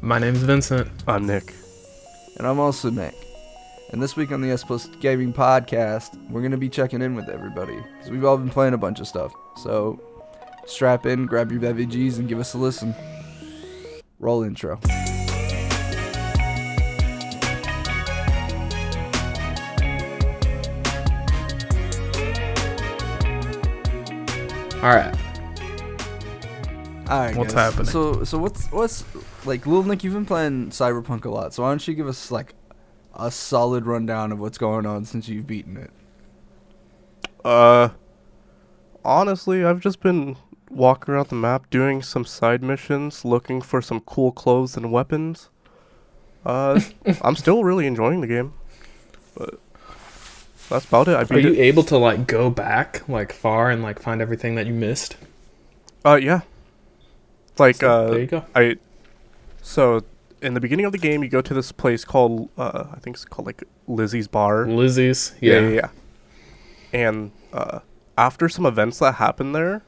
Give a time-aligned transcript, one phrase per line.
[0.00, 0.88] My name's Vincent.
[1.06, 1.54] I'm Nick.
[2.36, 3.14] And I'm also Nick.
[3.90, 7.14] And this week on the S Plus Gaming Podcast, we're going to be checking in
[7.14, 7.76] with everybody.
[7.96, 9.32] Because we've all been playing a bunch of stuff.
[9.56, 10.00] So
[10.66, 12.94] strap in, grab your beverages, and give us a listen.
[14.20, 14.78] Roll intro.
[24.80, 25.14] All right.
[27.10, 27.72] All right, What's guys.
[27.72, 27.90] happening?
[27.90, 29.00] So, so what's what's
[29.44, 30.04] like, Lil Nick?
[30.04, 32.54] You've been playing Cyberpunk a lot, so why don't you give us like
[33.14, 35.90] a solid rundown of what's going on since you've beaten it?
[37.44, 37.90] Uh,
[39.04, 40.36] honestly, I've just been
[40.70, 45.48] walking around the map doing some side missions, looking for some cool clothes and weapons.
[46.44, 46.80] Uh,
[47.22, 48.52] I'm still really enjoying the game,
[49.36, 49.60] but
[50.68, 51.14] that's about it.
[51.16, 51.58] I Are you it.
[51.58, 55.16] able to like go back like far and like find everything that you missed?
[56.04, 56.42] Uh, yeah.
[57.58, 58.44] Like, So, uh, there you go.
[58.54, 58.76] I.
[59.68, 60.00] So
[60.40, 63.16] in the beginning of the game, you go to this place called uh, I think
[63.16, 64.66] it's called like Lizzie's Bar.
[64.66, 65.34] Lizzie's.
[65.40, 65.68] Yeah, Yeah.
[65.68, 65.88] yeah.
[66.94, 67.80] And uh,
[68.16, 69.82] after some events that happened there,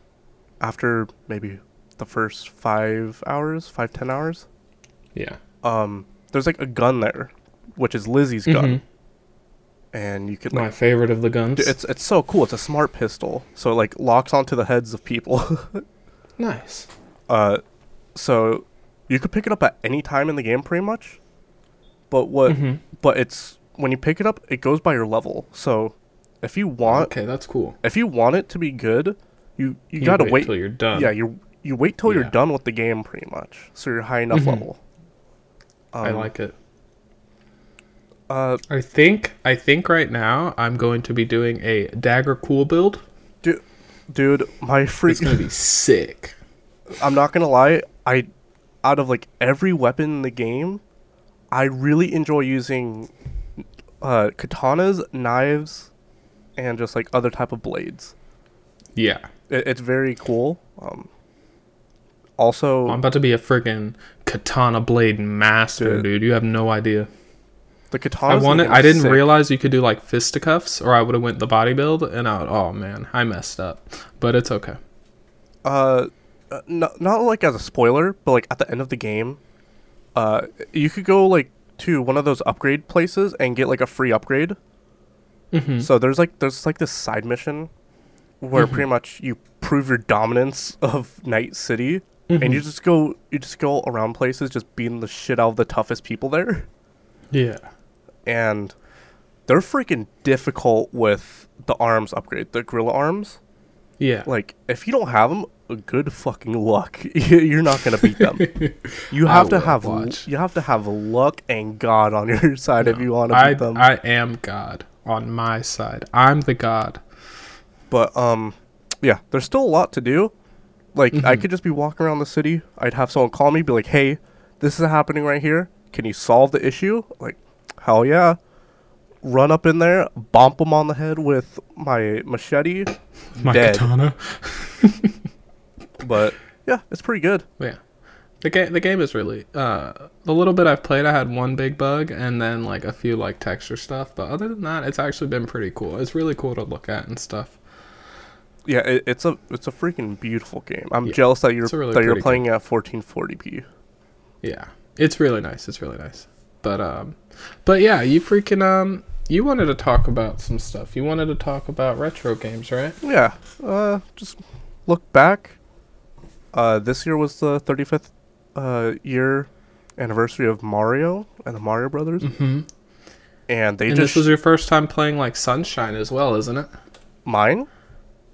[0.60, 1.60] after maybe
[1.96, 4.46] the first five hours, five ten hours,
[5.14, 5.36] Yeah.
[5.64, 7.30] um, there's like a gun there,
[7.76, 8.80] which is Lizzie's gun, Mhm.
[9.94, 11.58] and you could My favorite of the guns.
[11.66, 12.44] It's it's so cool.
[12.44, 15.40] It's a smart pistol, so it like locks onto the heads of people.
[16.38, 16.86] nice.
[17.30, 17.58] uh,
[18.14, 18.66] so
[19.10, 21.20] you could pick it up at any time in the game, pretty much.
[22.08, 22.52] But what?
[22.52, 22.78] Mhm.
[23.02, 25.46] But it's when you pick it up, it goes by your level.
[25.52, 25.94] So
[26.42, 27.76] if you want Okay, that's cool.
[27.84, 29.16] if you want it to be good,
[29.56, 30.46] you you, You gotta wait wait.
[30.46, 31.00] till you're done.
[31.00, 33.70] Yeah, you you wait till you're done with the game, pretty much.
[33.74, 34.46] So you're high enough Mhm.
[34.46, 34.78] level.
[35.92, 36.54] I Um, like it.
[38.28, 42.64] Uh, I think I think right now I'm going to be doing a dagger cool
[42.64, 43.00] build.
[44.12, 45.12] dude, my freak.
[45.12, 46.34] It's gonna be sick.
[47.02, 47.82] I'm not gonna lie.
[48.04, 48.26] I,
[48.84, 50.80] out of like every weapon in the game,
[51.52, 53.10] I really enjoy using,
[54.02, 55.90] uh, katanas, knives,
[56.56, 58.14] and just like other type of blades.
[58.94, 59.18] Yeah.
[59.48, 60.60] It, it's very cool.
[60.80, 61.08] Um.
[62.36, 66.04] Also, I'm about to be a friggin' katana blade master, Dude.
[66.04, 66.22] dude.
[66.22, 67.06] You have no idea.
[67.90, 68.34] the katana.
[68.34, 68.68] I wanted.
[68.68, 69.10] I didn't sick.
[69.10, 72.26] realize you could do like fisticuffs, or I would have went the body build, and
[72.26, 72.48] I would.
[72.48, 73.86] Oh man, I messed up,
[74.20, 74.76] but it's okay.
[75.66, 76.06] uh,
[76.50, 79.38] uh, not not like as a spoiler, but like at the end of the game,
[80.16, 83.86] uh, you could go like to one of those upgrade places and get like a
[83.86, 84.56] free upgrade.
[85.52, 85.80] Mm-hmm.
[85.80, 87.70] So there's like there's like this side mission
[88.40, 88.72] where Mhm.
[88.72, 92.42] pretty much you prove your dominance of Night City, Mm-hmm.
[92.44, 95.56] and you just go you just go around places just beating the shit out of
[95.56, 96.66] the toughest people there,
[97.32, 97.56] yeah.
[98.26, 98.72] and
[99.46, 103.40] they're freaking difficult with the arms upgrade, the gorilla arms.
[103.98, 104.22] Yeah.
[104.26, 105.44] like if you don't have them
[105.76, 108.38] good fucking luck you're not gonna beat them
[109.12, 110.26] you have to have watch.
[110.28, 113.58] you have to have luck and god on your side if you want to beat
[113.58, 116.04] them I am God on my side.
[116.12, 117.00] I'm the God.
[117.88, 118.54] but um
[119.02, 120.32] yeah there's still a lot to do
[120.94, 121.40] like i Mhm.
[121.40, 124.18] could just be walking around the city i'd have someone call me be like hey
[124.60, 127.36] this is happening right here can you solve the issue like
[127.82, 128.34] hell yeah
[129.22, 132.84] run up in there bump them on the head with my machete
[133.42, 133.76] My Dead.
[133.78, 134.14] katana.
[136.06, 136.34] But
[136.66, 137.76] yeah it's pretty good Yeah.
[138.42, 139.92] The game the game is really uh
[140.24, 143.14] the little bit I've played I had one big bug and then like a few
[143.16, 145.98] like texture stuff, but other than that it's actually been pretty cool.
[145.98, 147.58] It's really cool to look at and stuff.
[148.64, 150.88] Yeah, it, it's a it's a freaking beautiful game.
[150.90, 153.64] I'm Yeah, jealous that you're it's a really that you're pretty playing at 1440p.
[154.42, 154.66] Yeah.
[154.96, 155.68] It's really nice.
[155.68, 156.26] It's really nice.
[156.62, 157.16] But um
[157.66, 160.96] but yeah, you freaking um you wanted to talk about some stuff.
[160.96, 162.92] You wanted to talk about retro games, right?
[163.02, 163.34] Yeah.
[163.62, 164.38] Uh, just
[164.86, 165.52] look back.
[166.52, 168.10] Uh, this year was the 35th
[168.56, 169.46] uh year
[169.98, 172.60] anniversary of Mario and the Mario Brothers, Mm-hmm.
[173.48, 176.56] and they And just this was your first time playing like Sunshine as well, isn't
[176.56, 176.66] it?
[177.24, 177.66] mine.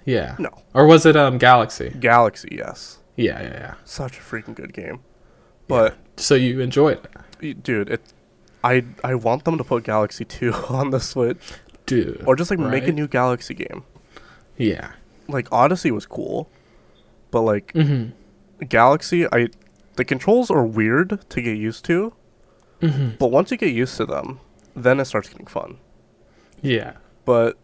[0.04, 0.36] Yeah.
[0.38, 1.90] No, Or was it um Galaxy?
[2.00, 2.48] Galaxy.
[2.52, 3.74] Yes, Yeah, yeah, yeah.
[3.84, 5.00] such a freaking good game.
[5.68, 7.00] But So you enjoyed
[7.40, 7.62] it.
[7.62, 8.00] dude, it.
[8.64, 11.42] I I want them to put Galaxy 2 on the Switch,
[11.86, 12.22] Dude.
[12.26, 13.82] or just like make a new Galaxy game.
[14.56, 14.92] Yeah.
[15.28, 16.48] Like Odyssey was cool,
[17.30, 18.64] but like Mm-hmm.
[18.66, 19.48] Galaxy, I
[19.96, 22.12] the controls are weird to get used to,
[22.80, 23.16] Mm-hmm.
[23.18, 24.40] but once you get used to them,
[24.74, 25.78] then it starts getting fun.
[26.60, 26.92] Yeah.
[27.24, 27.56] But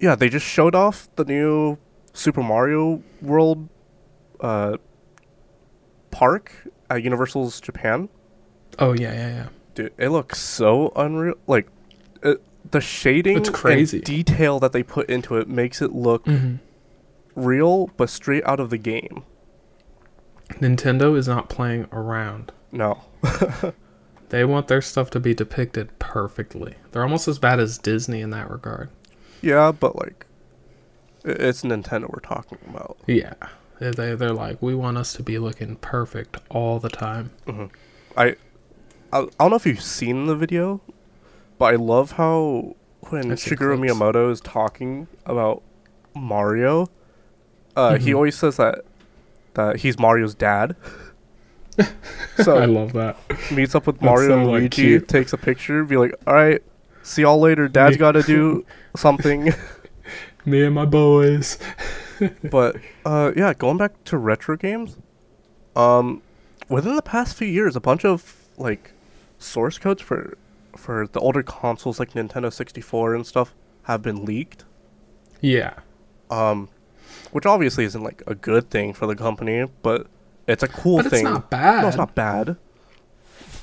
[0.00, 1.78] yeah, they just showed off the new
[2.12, 3.68] Super Mario World
[4.40, 4.76] uh,
[6.10, 6.52] park
[6.90, 8.08] at Universal's Japan.
[8.78, 9.48] Oh yeah, yeah, yeah.
[9.74, 11.34] Dude, it looks so unreal.
[11.46, 11.68] Like
[12.22, 13.98] it, the shading It's crazy.
[13.98, 16.56] and detail that they put into it makes it look Mm-hmm.
[17.36, 19.22] Real but straight out of the game.
[20.54, 22.52] Nintendo is not playing around.
[22.72, 23.02] No.
[24.28, 26.74] They want their stuff to be depicted perfectly.
[26.90, 28.90] They're almost as bad as Disney in that regard.
[29.40, 30.26] Yeah, but like,
[31.24, 32.96] it's Nintendo we're talking about.
[33.06, 33.34] Yeah.
[33.78, 37.30] They, they, they're like, we want us to be looking perfect all the time.
[37.46, 37.66] Mm-hmm.
[38.16, 38.24] I,
[39.12, 40.80] I, I don't know if you've seen the video,
[41.58, 43.78] but I love how when Shigeru.
[43.78, 45.62] Miyamoto is talking about
[46.16, 46.88] Mario,
[47.76, 48.14] uh, he Mhm.
[48.16, 48.84] always says that
[49.54, 50.74] that he's Mario's dad.
[52.42, 53.16] so I love that.
[53.50, 55.08] meets up with That's Mario so, and like, Luigi, cute.
[55.08, 56.62] takes a picture, be like, "All right,
[57.02, 57.68] see y'all later.
[57.68, 58.64] Dad's got to do
[58.96, 59.52] something."
[60.46, 61.58] Me and my boys.
[62.50, 64.96] but uh, yeah, going back to retro games,
[65.74, 66.22] um,
[66.68, 68.92] within the past few years, a bunch of like
[69.38, 70.36] source codes for
[70.76, 74.64] for the older consoles like Nintendo 64 and stuff have been leaked.
[75.40, 75.74] Yeah.
[76.30, 76.68] Um,
[77.32, 80.06] which obviously isn't like a good thing for the company, but
[80.46, 81.82] it's a cool But it's not bad.
[81.82, 82.56] No, it's not bad.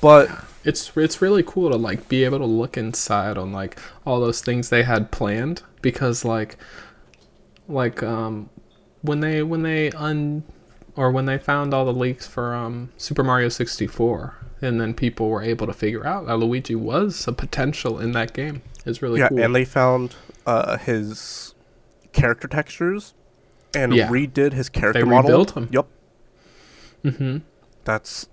[0.00, 0.30] But
[0.64, 4.40] it's it's really cool to like be able to look inside on like all those
[4.40, 6.56] things they had planned because like
[7.68, 8.50] like um
[9.02, 10.42] when they when they un
[10.96, 15.28] or when they found all the leaks for um Super Mario 64 and then people
[15.28, 18.62] were able to figure out that Luigi was a potential in that game.
[18.86, 19.42] It's really yeah, cool.
[19.42, 20.16] and they found
[20.46, 21.54] uh, his
[22.12, 23.12] character textures
[23.76, 24.08] and Yeah.
[24.08, 25.30] redid his character they model.
[25.30, 25.68] rebuilt him.
[25.72, 25.86] Yep,
[27.04, 27.42] Mhm.
[27.84, 28.28] that's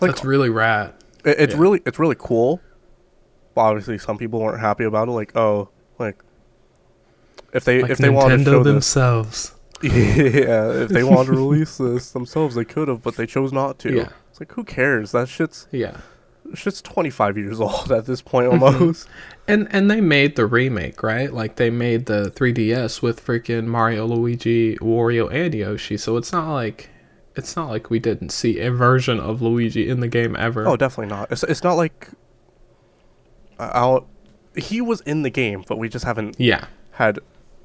[0.00, 0.94] like That's really rad.
[1.24, 1.60] It, it's Yeah.
[1.60, 2.60] really it's really cool.
[3.56, 5.12] Obviously, some people weren't happy about it.
[5.12, 5.68] Like, oh,
[5.98, 6.22] like
[7.52, 9.54] if they Like if they wanted to Nintendo show this, themselves.
[9.82, 13.78] yeah, if they wanted to release this themselves, they could have, but they chose not
[13.80, 13.92] to.
[13.92, 14.08] Yeah.
[14.30, 15.12] It's like who cares?
[15.12, 15.98] That shit's Yeah.
[16.54, 19.08] Shit's twenty five years old at this point almost.
[19.48, 21.32] And and they made the remake, right?
[21.32, 25.96] Like they made the 3DS with freaking Mario, Luigi, Wario, and Yoshi.
[25.96, 26.90] So it's not like
[27.34, 30.66] it's not like we didn't see a version of Luigi in the game ever.
[30.68, 31.32] oh, definitely not.
[31.32, 32.08] It's it's not like
[33.58, 34.08] I I'll,
[34.56, 37.18] he was in the game, but we just haven't yeah, had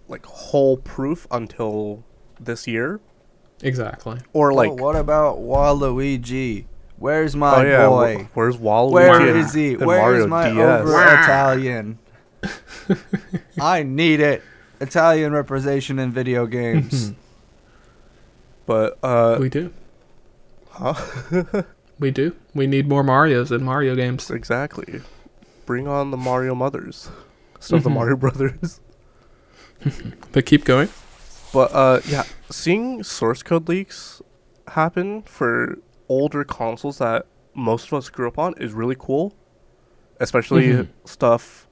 [0.08, 2.04] like whole proof until
[2.40, 3.00] this year,
[3.62, 4.20] exactly.
[4.34, 4.70] or like.
[4.70, 6.66] Well, what about Waluigi?
[6.98, 8.28] Where's my Oh yeah, boy?
[8.34, 8.92] where's Waluigi?
[8.94, 9.74] Where and- is he?
[9.74, 10.58] and Where Mario is my DS?
[10.58, 12.00] over Italian?
[13.62, 14.42] I need it.
[14.80, 17.14] Italian representation in video games.
[18.66, 19.72] But uh, we do.
[20.72, 20.94] huh?
[22.00, 22.36] We do.
[22.54, 24.30] We need more Mario's in Mario games.
[24.30, 25.02] exactly.
[25.66, 27.10] Bring on the Mario mothers,
[27.56, 27.94] instead of the Mhm.
[27.94, 28.80] Mario brothers.
[30.34, 30.90] But keep going.
[31.54, 34.22] But uh, yeah, seeing source code leaks
[34.68, 35.80] happen for
[36.10, 39.34] older consoles that most of us grew up on is really cool.
[40.20, 40.88] Especially Mhm.
[41.06, 41.68] stuff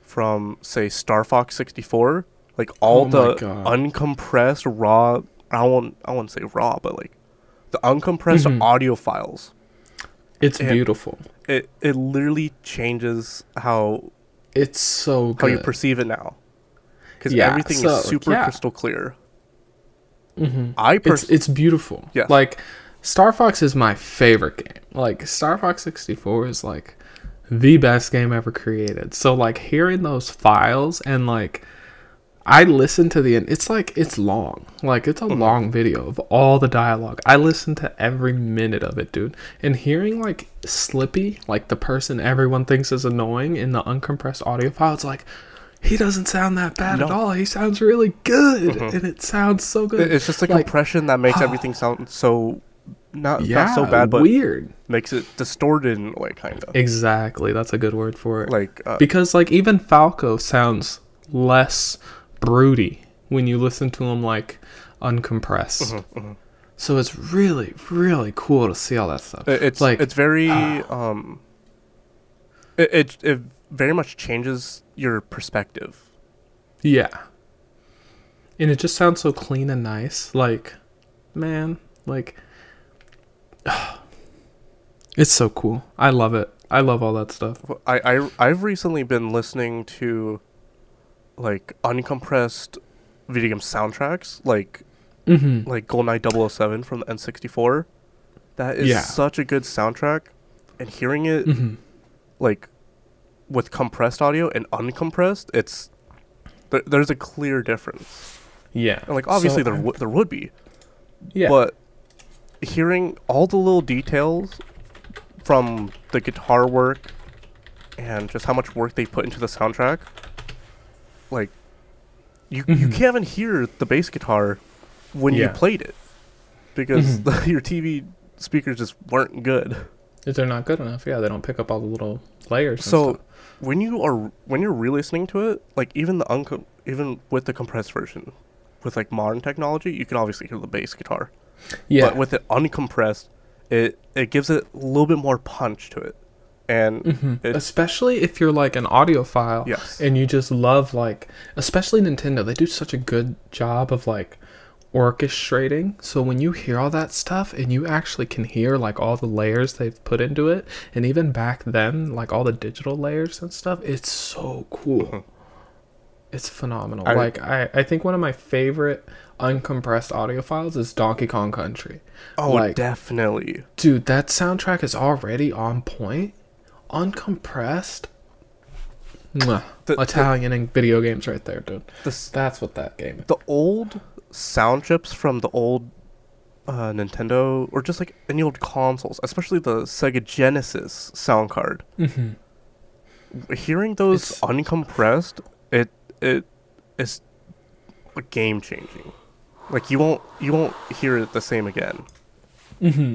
[0.00, 2.26] from say Star Fox 64,
[2.56, 3.34] like all Oh the
[3.64, 5.20] uncompressed raw.
[5.50, 5.96] I won't.
[6.04, 7.12] I won't say raw, but like
[7.70, 8.60] the uncompressed Mhm.
[8.62, 9.52] audio files.
[10.40, 10.72] It's Yeah.
[10.72, 11.18] beautiful.
[11.48, 14.10] It it literally changes how
[14.54, 16.36] It's so how you perceive it now.
[17.18, 18.44] Because Yeah, everything so, is super yeah.
[18.44, 19.14] crystal clear.
[20.38, 20.72] Mm-hmm.
[20.78, 22.08] I It's pers- it's beautiful.
[22.14, 22.58] Yeah, Like
[23.02, 24.82] Star Fox is my favorite game.
[24.94, 26.96] Like Star Fox 64 is like
[27.50, 29.12] the best game ever created.
[29.14, 31.66] So like hearing those files and like
[32.44, 33.48] I listen to the end.
[33.48, 34.66] it's like it's long.
[34.82, 35.40] Like it's a Mm-hmm.
[35.40, 37.20] long video of all the dialogue.
[37.26, 39.36] I listen to every minute of it, dude.
[39.62, 44.70] And hearing like Slippy, like the person everyone thinks is annoying in the uncompressed audio
[44.70, 45.24] file, it's like
[45.80, 47.32] he doesn't sound that bad at all.
[47.32, 48.94] He sounds really good, Mhm.
[48.94, 50.12] and it sounds so good.
[50.12, 52.60] It's just the Like, compression that makes everything sound so
[53.12, 54.72] not yeah, not so bad, but weird.
[54.88, 58.50] makes it distorted in a way, kind of Exactly, that's a good word for it.
[58.50, 61.00] like uh, because like even Falco sounds
[61.30, 61.98] less
[62.40, 64.58] broody when you listen to him like
[65.00, 65.92] uncompressed.
[65.92, 66.36] mhm, mhm.
[66.76, 69.46] So it's really really cool to see all that stuff.
[69.46, 71.40] It's like- it's very um.
[72.76, 73.40] It, it it
[73.70, 76.08] very much changes your perspective.
[76.82, 77.08] Yeah.
[78.58, 80.34] And it just sounds so clean and nice.
[80.34, 80.74] Like,
[81.34, 82.36] man, like
[85.16, 85.84] It's so cool.
[85.98, 86.48] I love it.
[86.70, 87.58] I love all that stuff.
[87.86, 90.40] I I I've recently been listening to
[91.36, 92.78] like uncompressed
[93.28, 94.82] video game soundtracks, like
[95.26, 95.66] Mhm.
[95.66, 97.84] like GoldenEye 007 from the N64.
[98.56, 99.00] That is Yeah.
[99.02, 100.22] such a good soundtrack,
[100.78, 101.76] and hearing it Mhm.
[102.40, 102.68] like
[103.50, 105.90] with compressed audio and uncompressed, it's
[106.70, 108.38] there, there's a clear difference.
[108.72, 109.00] Yeah.
[109.06, 110.50] And like obviously So there w- there would be,
[111.34, 111.50] Yeah.
[111.50, 111.74] but
[112.62, 114.58] hearing all the little details
[115.44, 117.12] from the guitar work
[117.98, 119.98] and just how much work they put into the soundtrack,
[121.30, 121.50] like
[122.48, 122.92] you you Mhm.
[122.94, 124.58] can't even hear the bass guitar
[125.12, 125.94] when you played it
[126.74, 127.46] because Mhm.
[127.46, 128.04] your TV
[128.36, 129.76] speakers just weren't good.
[130.26, 132.84] If they're not good enough, yeah, they don't pick up all the little layers.
[132.84, 133.18] So
[133.60, 137.52] when you are when you're re-listening to it, like even the unco- even with the
[137.52, 138.32] compressed version,
[138.84, 141.30] with like modern technology, you can obviously hear the bass guitar.
[141.88, 143.28] Yeah, But with it uncompressed,
[143.70, 146.14] it it gives it a little bit more punch to it,
[146.68, 147.44] and Mhm.
[147.44, 152.44] it, especially if you're like an audiophile yes, and you just love like especially Nintendo
[152.44, 154.38] they do such a good job of like
[154.94, 155.94] orchestrating.
[156.04, 159.26] So when you hear all that stuff and you actually can hear like all the
[159.26, 163.52] layers they've put into it and even back then like all the digital layers and
[163.52, 165.04] stuff it's so cool.
[165.06, 165.22] Mhm.
[166.30, 167.06] it's phenomenal.
[167.08, 169.04] I- like I, I think one of my favorite
[169.42, 172.00] uncompressed audio files is donkey kong country
[172.38, 173.64] oh like- definitely.
[173.76, 176.32] dude that soundtrack is already on point
[176.90, 178.04] uncompressed
[179.34, 179.62] Mwah.
[179.86, 183.26] The- the- italian and video games right there dude The that's what that game is
[183.26, 185.90] the old sound chips from the old
[186.68, 191.82] uh, Nintendo or just like any old consoles, especially the Sega Genesis sound card.
[191.98, 193.52] mm-hmm.
[193.52, 195.40] Hearing those It's- uncompressed,
[195.72, 196.44] it it
[196.98, 197.20] is
[198.30, 199.10] game changing.
[199.70, 202.04] Like you won't you won't hear it the same again.
[202.80, 203.14] Mm-hmm.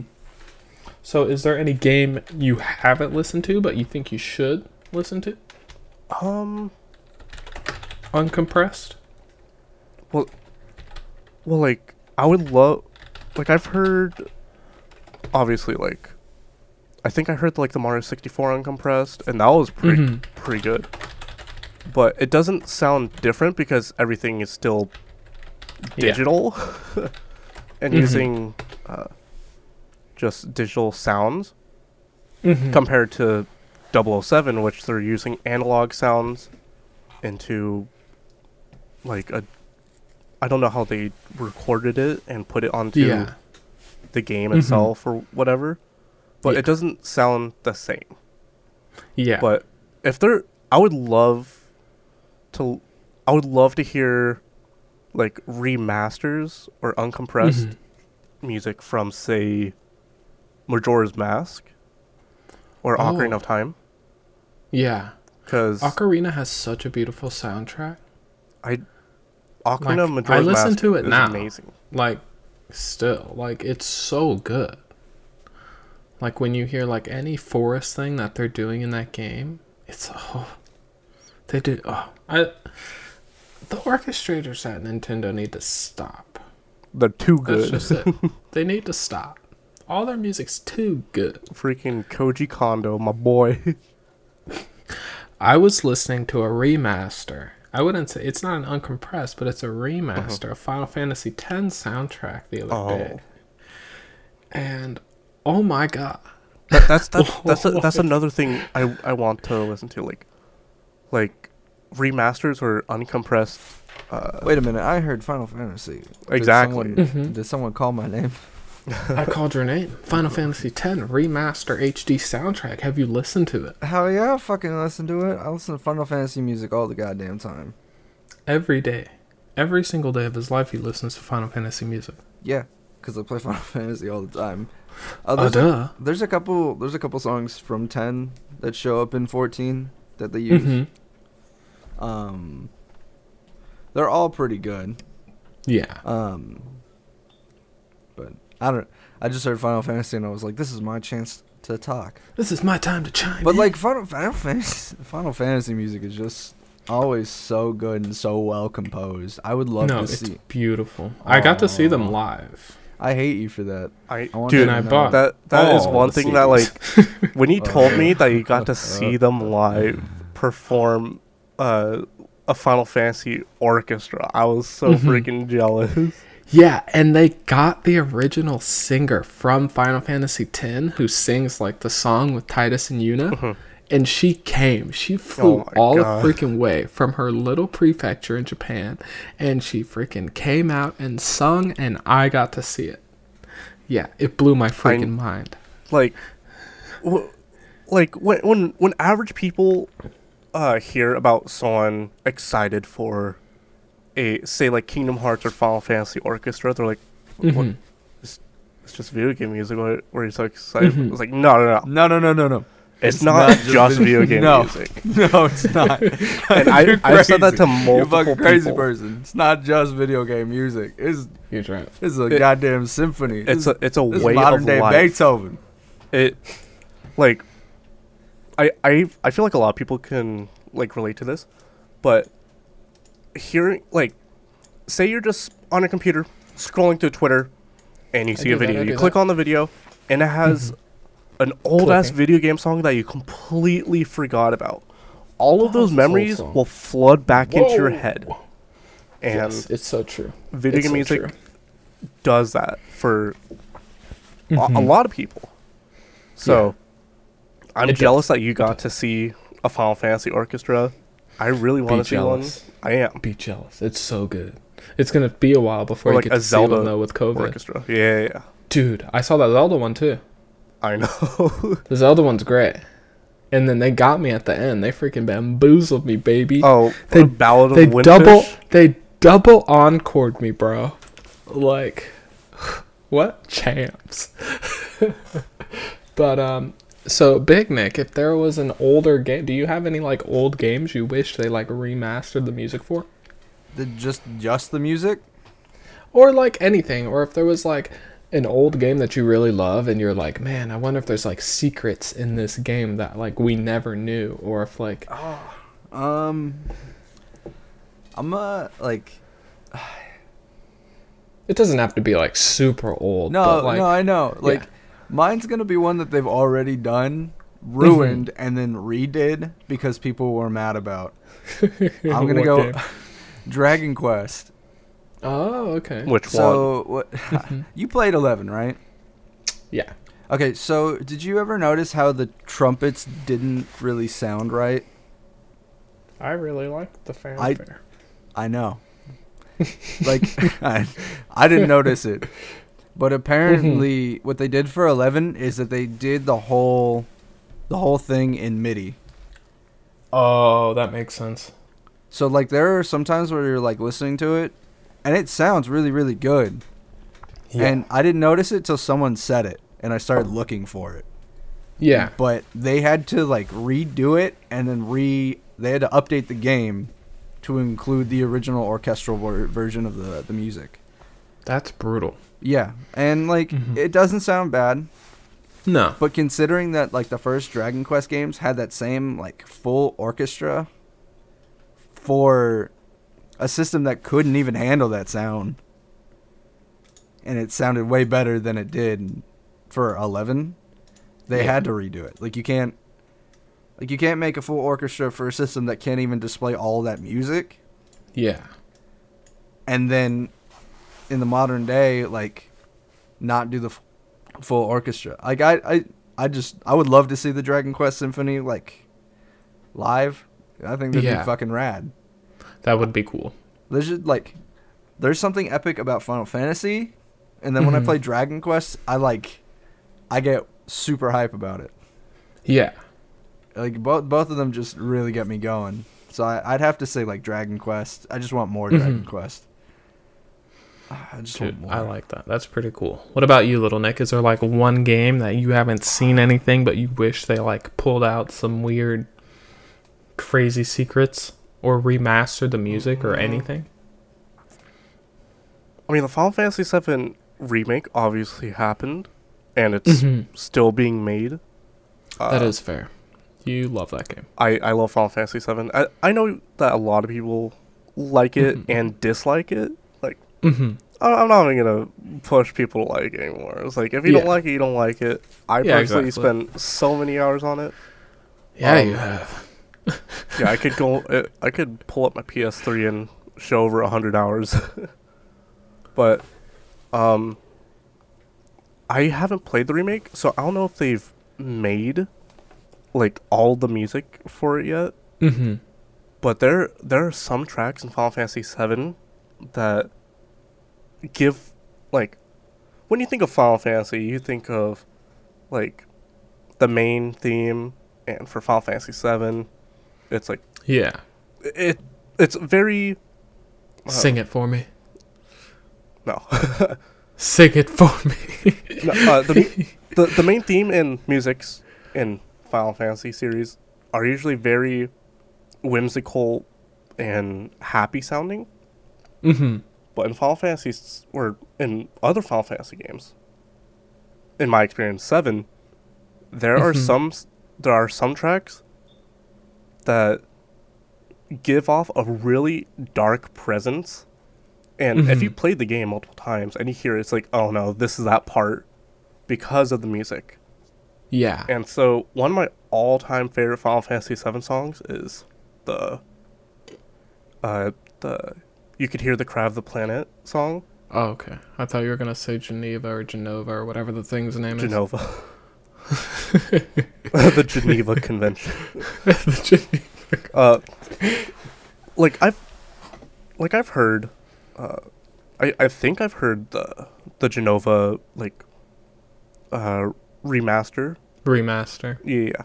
[1.04, 4.64] so is there any game you haven't listened to but you think you should
[4.94, 5.36] listen to
[6.22, 6.72] Um,
[8.14, 8.94] uncompressed
[10.14, 10.26] well,
[11.44, 12.84] well, like I would love,
[13.36, 14.14] like I've heard,
[15.34, 16.12] obviously like,
[17.04, 20.22] I think I heard like the Mario sixty four uncompressed, and that was pretty Mhm.
[20.36, 20.88] pretty good.
[21.94, 24.90] But it doesn't sound different because everything is still
[25.96, 26.06] Yeah.
[26.08, 26.56] digital
[27.82, 27.98] and Mhm.
[27.98, 28.54] using
[28.86, 29.06] uh,
[30.16, 31.54] just digital sounds
[32.44, 32.72] Mhm.
[32.74, 33.46] compared to
[33.92, 36.50] 007, which they're using analog sounds
[37.24, 37.88] into
[39.04, 39.44] like a.
[40.42, 43.34] I don't know how they recorded it and put it onto yeah
[44.12, 44.58] the game Mhm.
[44.60, 45.78] itself or whatever,
[46.42, 46.60] but Yeah.
[46.60, 48.16] it doesn't sound the same.
[49.16, 49.64] yeah But
[50.04, 51.60] if they're, I would love
[52.54, 52.82] to,
[53.28, 54.42] I would love to hear
[55.18, 57.76] like remasters or uncompressed Mhm.
[58.42, 59.74] music from say
[60.68, 61.64] Majora's Mask
[62.84, 63.04] or Oh.
[63.14, 63.76] Ocarina of Time
[64.72, 65.10] yeah
[65.44, 67.98] because ocarina has such a beautiful soundtrack
[68.64, 68.80] I
[69.66, 71.26] Ocarina like, I listen Mask to it is now.
[71.26, 71.72] amazing.
[71.92, 72.20] like
[72.70, 74.76] still like it's so good
[76.22, 80.12] like when you hear like any forest thing that they're doing in that game it's
[80.14, 80.56] oh
[81.48, 82.52] they do oh i
[83.70, 86.40] the orchestrators at nintendo need to stop.
[86.94, 87.72] They're too that's good.
[87.72, 88.16] just it.
[88.52, 89.40] They need to stop.
[89.88, 91.40] All their music's too good.
[91.54, 93.76] Freaking Koji Kondo, my boy.
[95.40, 97.52] i was listening to a remaster.
[97.74, 101.46] I wouldn't say it's not an uncompressed but it's a remaster of final fantasy x
[101.48, 102.90] soundtrack the other Oh.
[102.90, 103.20] day.
[104.52, 105.00] And
[105.46, 106.20] oh my god.
[106.70, 110.26] That, that's that's that's, a, that's another thing I I want to listen to like
[111.12, 111.47] like
[111.96, 113.60] remasters or uncompressed.
[114.12, 116.00] Uh, Wait a minute, I heard Final Fantasy.
[116.00, 116.96] Did Exactly.
[116.96, 116.96] someone-
[117.28, 117.34] Mhm.
[117.34, 118.32] Did someone call my name?
[119.10, 119.90] I called your name.
[120.04, 122.82] Final Fantasy X remaster HD soundtrack.
[122.82, 125.36] Have you listened to it Hell yeah, I fucking listen to it.
[125.36, 127.74] I listen to Final Fantasy music all the goddamn time.
[128.46, 129.08] every day?
[129.58, 132.16] Every single day of his life, he listens to Final Fantasy music.
[132.44, 132.64] Yeah,
[133.02, 134.70] because I play Final Fantasy all the time.
[135.26, 135.88] Uh, Oh, there's, a, duh.
[136.00, 136.76] there's a couple.
[136.76, 140.64] There's a couple songs from 10 that show up in 14 that they use.
[140.64, 140.84] hmm
[142.00, 142.70] Um,
[143.94, 145.02] they're all pretty good.
[145.66, 146.00] Yeah.
[146.06, 146.62] Um,
[148.16, 148.88] but I don't.
[149.22, 152.22] I just heard Final Fantasy and I was like, this is my chance to talk.
[152.36, 153.58] This is my time to chime But in.
[153.58, 156.56] like Final Final Fantasy, Final Fantasy music is just
[156.88, 159.40] always so good and so well composed.
[159.44, 160.38] I would love no, to it's see.
[160.48, 161.12] beautiful.
[161.26, 162.78] I got to see them live.
[163.00, 163.92] I hate you for that.
[164.10, 166.68] I I want dude, I bought that that is one the thing that like
[167.36, 170.02] when you told me that you got to see them live
[170.34, 171.20] perform
[171.60, 172.02] uh,
[172.48, 175.00] a Final Fantasy orchestra, I was so Mhm.
[175.00, 176.14] freaking jealous.
[176.50, 181.90] Yeah, and they got the original singer from Final Fantasy X who sings like the
[181.90, 183.32] song with Tidus and Yuna.
[183.38, 183.56] Mhm.
[183.92, 184.92] And she came.
[184.92, 186.24] She flew Oh all God.
[186.24, 188.98] the freaking way from her little prefecture in Japan.
[189.38, 193.02] And she freaking came out and sung, and I got to see it.
[193.90, 195.58] Yeah, it blew my freaking mind.
[195.92, 196.14] like
[197.04, 197.30] w-
[197.92, 199.90] like when when when average people
[200.54, 203.38] uh hear about someone excited for
[204.16, 207.00] a say like Kingdom Hearts or Final Fantasy orchestra, they're like,
[207.38, 207.54] what?
[207.54, 207.76] Mhm.
[208.22, 209.78] It's just video game music.
[209.78, 210.94] What, what are you so excited?
[210.94, 211.12] Mhm.
[211.12, 211.82] It's like no, no, no.
[211.86, 212.66] No, no, no, no, no.
[213.00, 214.64] It's, not, not just, just video video- game No.
[214.64, 215.06] music.
[215.34, 216.02] No, it's not.
[216.50, 217.58] And I, I've said that crazy.
[217.58, 218.78] to You're a fucking crazy people.
[218.78, 219.18] person.
[219.22, 220.94] It's not just video game music.
[220.98, 221.90] It's Huge rant.
[222.02, 223.42] it's a It- goddamn symphony.
[223.42, 224.94] It's This- a it's a way modern of day life.
[225.12, 225.58] Beethoven.
[226.12, 226.38] It
[227.18, 227.44] like
[228.58, 231.46] I I I feel like a lot of people can like relate to this,
[232.02, 232.28] but
[233.36, 234.14] hearing like
[234.88, 237.50] say you're just on a computer scrolling through Twitter
[238.14, 239.20] and you see a video, I you click that.
[239.20, 239.70] on the video
[240.10, 240.74] and it has
[241.40, 244.82] an old ass video game song that you completely forgot about.
[245.38, 248.28] All of those it's this old memories will flood back into your head.
[249.22, 250.32] And yes, it's so true.
[250.52, 251.30] video game so music true.
[252.24, 253.36] does that for
[254.50, 254.88] a, a Mhm.
[254.88, 255.50] lot of people.
[256.36, 256.74] So
[257.78, 258.00] I'm It does.
[258.00, 260.92] jealous that you got to see a Final Fantasy orchestra.
[261.40, 262.64] I really want to see jealous.
[262.82, 262.92] one.
[262.94, 263.20] I am.
[263.22, 263.82] Be jealous.
[263.82, 264.56] It's so good.
[264.98, 266.98] It's gonna be a while before Or like get a to see them Zelda though
[266.98, 267.40] with COVID.
[267.40, 267.84] Orchestra.
[267.88, 268.42] Yeah, yeah, yeah.
[268.70, 270.20] Dude, I saw that Zelda one too.
[270.82, 271.08] I know.
[271.90, 272.76] The Zelda one's great.
[273.52, 274.84] And then they got me at the end.
[274.84, 276.62] They freaking bamboozled me, baby.
[276.64, 278.04] oh, They- the Ballad of they Windfish.
[278.04, 280.94] double they double encored me, bro.
[281.48, 282.10] Like
[283.10, 284.30] what champs.
[286.16, 286.74] but um
[287.08, 290.58] so Big Nick, if there was an older game, do you have any like old
[290.58, 293.06] games you wish they like remastered the music for?
[293.76, 295.20] The, just just the music.
[296.14, 297.92] Or like anything, or if there was like
[298.32, 301.26] an old game that you really love and you're like, "Man, I wonder if there's
[301.26, 305.08] like secrets in this game that like we never knew," or if like
[305.92, 306.56] Um,
[308.16, 309.14] I'm uh like
[311.48, 314.64] it doesn't have to be like super old, no but like no I know like
[314.64, 314.70] yeah.
[315.10, 318.44] Mine's gonna be one that they've already done ruined mm-hmm.
[318.46, 321.14] and then redid because people were mad about.
[321.62, 322.72] I'm gonna go?
[323.48, 324.52] Dragon Quest.
[325.24, 326.04] Oh, okay.
[326.04, 326.32] Which one?
[326.32, 327.12] So what?
[327.28, 327.62] Mm-hmm.
[327.76, 328.78] you played Eleven, right?
[329.72, 329.94] Yeah.
[330.30, 334.86] Okay, so did you ever notice how the trumpets didn't really sound right?
[336.20, 337.82] I really like the fanfare.
[338.36, 338.80] I know.
[340.06, 340.24] like
[340.62, 340.86] I,
[341.32, 342.26] I didn't notice it.
[342.98, 344.28] But apparently mm-hmm.
[344.28, 347.06] what they did for 11 is that they did the whole
[347.70, 348.96] the whole thing in MIDI.
[350.14, 351.52] oh, that makes sense.
[352.10, 354.52] So like there are some times where you're like listening to it
[355.04, 356.64] and it sounds really really good.
[357.52, 357.68] Yeah.
[357.68, 361.06] And I didn't notice it till someone said it and I started looking for it.
[361.78, 362.10] yeah.
[362.18, 366.34] But they had to like redo it and then re they had to update the
[366.34, 366.90] game
[367.44, 370.80] to include the original orchestral ver- version of the the music.
[371.46, 372.18] That's brutal.
[372.42, 373.78] Yeah, and like Mhm.
[373.78, 374.88] it doesn't sound bad,
[375.66, 375.96] No.
[376.00, 380.68] but considering that like the first Dragon Quest games had that same like full orchestra
[381.96, 382.72] for
[383.40, 385.56] a system that couldn't even handle that sound.
[387.24, 389.22] And it sounded way better than it did
[389.70, 390.56] for 11.
[391.28, 391.54] They Yeah.
[391.54, 392.22] had to redo it.
[392.22, 392.76] Like you can't
[393.80, 396.82] like you can't make a full orchestra for a system that can't even display all
[396.84, 397.60] that music
[398.16, 398.42] Yeah.
[399.68, 400.30] and then
[401.10, 402.50] in the modern day like
[403.20, 403.82] not do the f-
[404.42, 405.86] full orchestra like I, I
[406.18, 408.86] i just i would love to see the dragon quest symphony like
[409.74, 410.26] live
[410.66, 411.20] i think that'd Yeah.
[411.20, 411.92] be fucking rad
[412.64, 413.34] That would be cool.
[413.72, 414.36] there's just like
[415.00, 416.94] there's something epic about final fantasy
[417.42, 417.86] and then when i Mhm.
[417.86, 419.40] play dragon quest i like
[420.12, 421.72] i get super hype about it
[422.44, 422.74] Yeah.
[423.56, 426.86] like both both of them just really get me going so I, i'd have to
[426.86, 428.78] say like dragon quest i just want more Mhm.
[428.78, 429.46] dragon quest
[430.90, 432.26] i just Dude, want more I like that.
[432.28, 433.06] That's pretty cool.
[433.14, 434.00] What about you, little Nick?
[434.00, 437.76] Is there like one game that you haven't seen anything, but you wish they like
[437.78, 439.06] pulled out some weird,
[440.16, 443.20] crazy secrets or remastered the music or Mm.
[443.20, 443.66] anything?
[445.90, 449.08] I mean, the Final Fantasy VII remake obviously happened,
[449.56, 451.40] and it's still being made.
[452.20, 452.90] Uh, that is fair.
[453.46, 454.26] You love that game.
[454.38, 455.70] I, I love Final Fantasy VII.
[455.74, 457.54] I, I know that a lot of people
[457.96, 458.66] like it Mhm.
[458.70, 459.72] and dislike it.
[460.42, 460.72] Mm-hmm.
[461.02, 463.62] I- I'm not even gonna push people to like it anymore.
[463.66, 465.24] It's like if you don't like it, you don't like it.
[465.50, 466.46] I Yeah, personally exactly.
[466.46, 467.74] spent so many hours on it.
[468.58, 469.48] Yeah, Um, you have.
[470.40, 470.98] Yeah, I could go.
[471.02, 474.56] uh, I could pull up my PS3 and show over hundred hours.
[475.96, 476.22] but,
[476.94, 477.38] um,
[478.90, 482.08] I haven't played the remake, so I don't know if they've made
[482.94, 484.94] like all the music for it yet.
[485.22, 485.56] Mm-hmm.
[486.22, 488.96] But there there are some tracks in Final Fantasy VII
[489.54, 489.90] that
[491.14, 491.52] give
[491.92, 492.18] like
[492.88, 494.86] when you think of Final Fantasy, you think of
[495.52, 495.86] like
[496.60, 497.74] the main theme,
[498.08, 499.46] and for Final Fantasy VII,
[500.10, 500.92] it's like Yeah.
[501.42, 501.80] it
[502.20, 502.98] it's very
[503.86, 504.66] uh, Sing it for me.
[506.06, 506.22] no,
[507.18, 508.56] Sing it for me.
[508.84, 511.62] no uh, the, the the main theme in music's
[511.94, 513.58] in Final Fantasy series
[513.94, 514.90] are usually very
[515.62, 516.46] whimsical
[516.98, 518.48] and happy sounding.
[519.24, 519.58] Mm-hmm.
[519.98, 520.72] But in Final Fantasy
[521.12, 523.16] or in other Final Fantasy games,
[524.40, 525.46] in my experience, seven,
[526.32, 527.12] there are some
[527.60, 528.62] there are some tracks
[529.86, 530.22] that
[531.42, 534.06] give off a really dark presence.
[534.78, 535.36] And if you Mhm.
[535.36, 538.06] played the game multiple times and you hear it, it's like, oh no, this is
[538.06, 538.68] that part
[539.26, 540.38] because of the music.
[541.10, 541.44] Yeah.
[541.50, 545.26] And so one of my all-time favorite Final Fantasy VII songs is
[545.66, 546.00] the
[547.44, 548.34] uh the
[548.78, 551.38] you could hear the cry of the planet song, Oh, okay.
[551.58, 554.64] I thought you were gonna say Geneva or Jenova or whatever the thing's name is.
[554.64, 555.00] Jenova.
[557.12, 558.54] the Geneva Convention.
[559.06, 560.30] the Geneva.
[560.34, 560.60] Uh
[561.98, 562.40] like I've
[563.38, 564.10] like I've heard
[564.56, 564.78] uh
[565.40, 566.88] I I think I've heard the
[567.20, 568.44] the Jenova like
[569.52, 569.90] uh
[570.24, 572.00] remaster Remaster.
[572.06, 572.44] Yeah, yeah.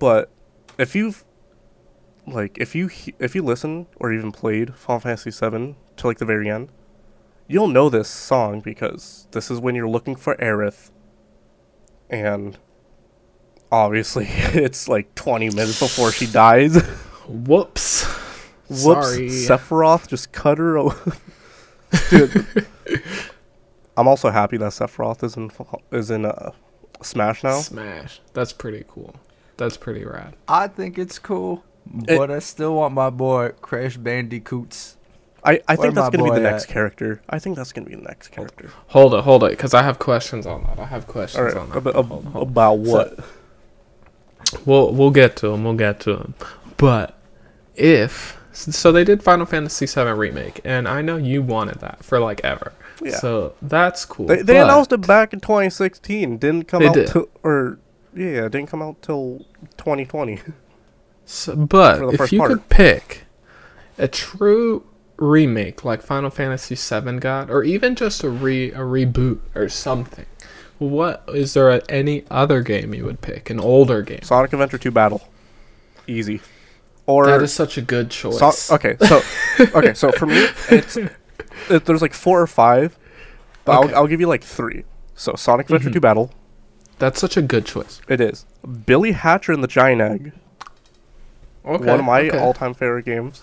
[0.00, 0.30] But
[0.78, 1.24] if you've
[2.26, 6.24] like if you if you listen or even played Final Fantasy VII to like the
[6.24, 6.70] very end,
[7.46, 10.90] you'll know this song because this is when you're looking for Aerith,
[12.08, 12.58] and
[13.72, 16.80] obviously it's like 20 minutes before she dies.
[17.28, 18.04] Whoops.
[18.68, 18.82] Whoops!
[18.82, 19.28] Sorry.
[19.28, 20.78] Sephiroth just cut her.
[20.78, 21.02] O-
[22.10, 22.46] Dude,
[23.96, 25.50] I'm also happy that Sephiroth is in
[25.90, 26.52] is in uh,
[27.02, 27.60] Smash now.
[27.60, 28.20] Smash.
[28.32, 29.14] That's pretty cool.
[29.56, 30.36] That's pretty rad.
[30.48, 31.64] I think it's cool,
[32.06, 34.96] It- but I still want my boy Crash Bandicoots.
[35.42, 37.22] I, I think that's gonna be the boy next character.
[37.30, 38.70] I think that's gonna be the next character.
[38.88, 40.78] Hold it, hold it, because I have questions on that.
[40.78, 41.78] I have questions right, on that.
[41.78, 42.42] about, Hold on, hold on.
[42.42, 43.18] about what?
[44.66, 45.64] We'll we'll get to them.
[45.64, 46.34] We'll get to them.
[46.76, 47.18] But
[47.74, 52.18] if so, they did Final Fantasy VII remake, and I know you wanted that for
[52.20, 52.72] like ever.
[53.02, 53.16] Yeah.
[53.16, 54.26] So that's cool.
[54.26, 56.36] they they announced it back in 2016.
[56.38, 57.08] Didn't come They out did.
[57.08, 57.78] till or
[58.14, 59.46] yeah, didn't come out till
[59.78, 60.40] 2020.
[61.32, 62.50] So, but if you part.
[62.50, 63.22] could pick
[63.98, 64.84] a true
[65.16, 70.26] remake like Final Fantasy VII got, or even just a re a reboot or something,
[70.78, 73.48] what is there a, any other game you would pick?
[73.48, 74.22] An older game.
[74.22, 75.22] Sonic Adventure 2 Battle,
[76.08, 76.40] easy.
[77.06, 78.38] Or that is such a good choice.
[78.58, 79.22] So- okay, so
[79.76, 82.98] okay, so for me, it's it, there's like four or five,
[83.64, 83.92] but Okay.
[83.92, 84.82] I'll I'll give you like three.
[85.14, 85.94] So Sonic Adventure Mhm.
[85.94, 86.30] 2 Battle,
[86.98, 88.00] That's such a good choice.
[88.08, 88.46] it is.
[88.86, 90.32] Billy Hatcher and the Giant Egg,
[91.64, 92.38] Okay, one of my okay.
[92.38, 93.42] all-time favorite games.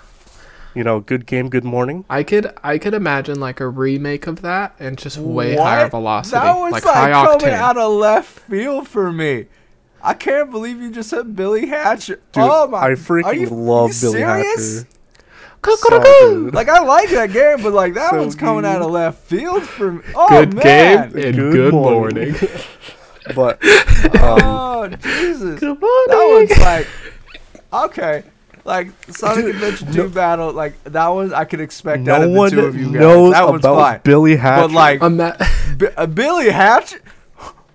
[0.73, 2.05] You know, good game, good morning.
[2.09, 5.63] I could I could imagine like a remake of that and just way What?
[5.65, 7.53] higher velocity, That was like, like, high coming octane.
[7.53, 9.45] out of left field for me.
[10.03, 12.17] I can't believe you just said Billy Hatcher.
[12.31, 12.77] Dude, oh my!
[12.77, 14.77] I are freaking you, love you Billy serious?
[14.83, 14.87] Hatcher.
[15.65, 16.49] So.
[16.53, 19.63] Like I like that game, but like that So one's coming out of left field
[19.63, 20.03] for me.
[20.15, 21.11] Oh good man!
[21.11, 22.31] game and Good good, morning.
[22.33, 22.35] morning.
[23.35, 23.61] But
[24.21, 25.59] um, Oh Jesus!
[25.59, 26.87] good That one's like
[27.85, 28.23] okay.
[28.65, 32.15] Like Sonic Dude, Adventure no- 2 Battle, like that one I could expect out no
[32.15, 32.93] of the one two of you guys.
[32.95, 33.99] knows that one's about fine.
[34.03, 34.59] Billy Hatch.
[34.61, 35.37] But like Ima-
[35.77, 36.99] B- uh, Billy Hatcher,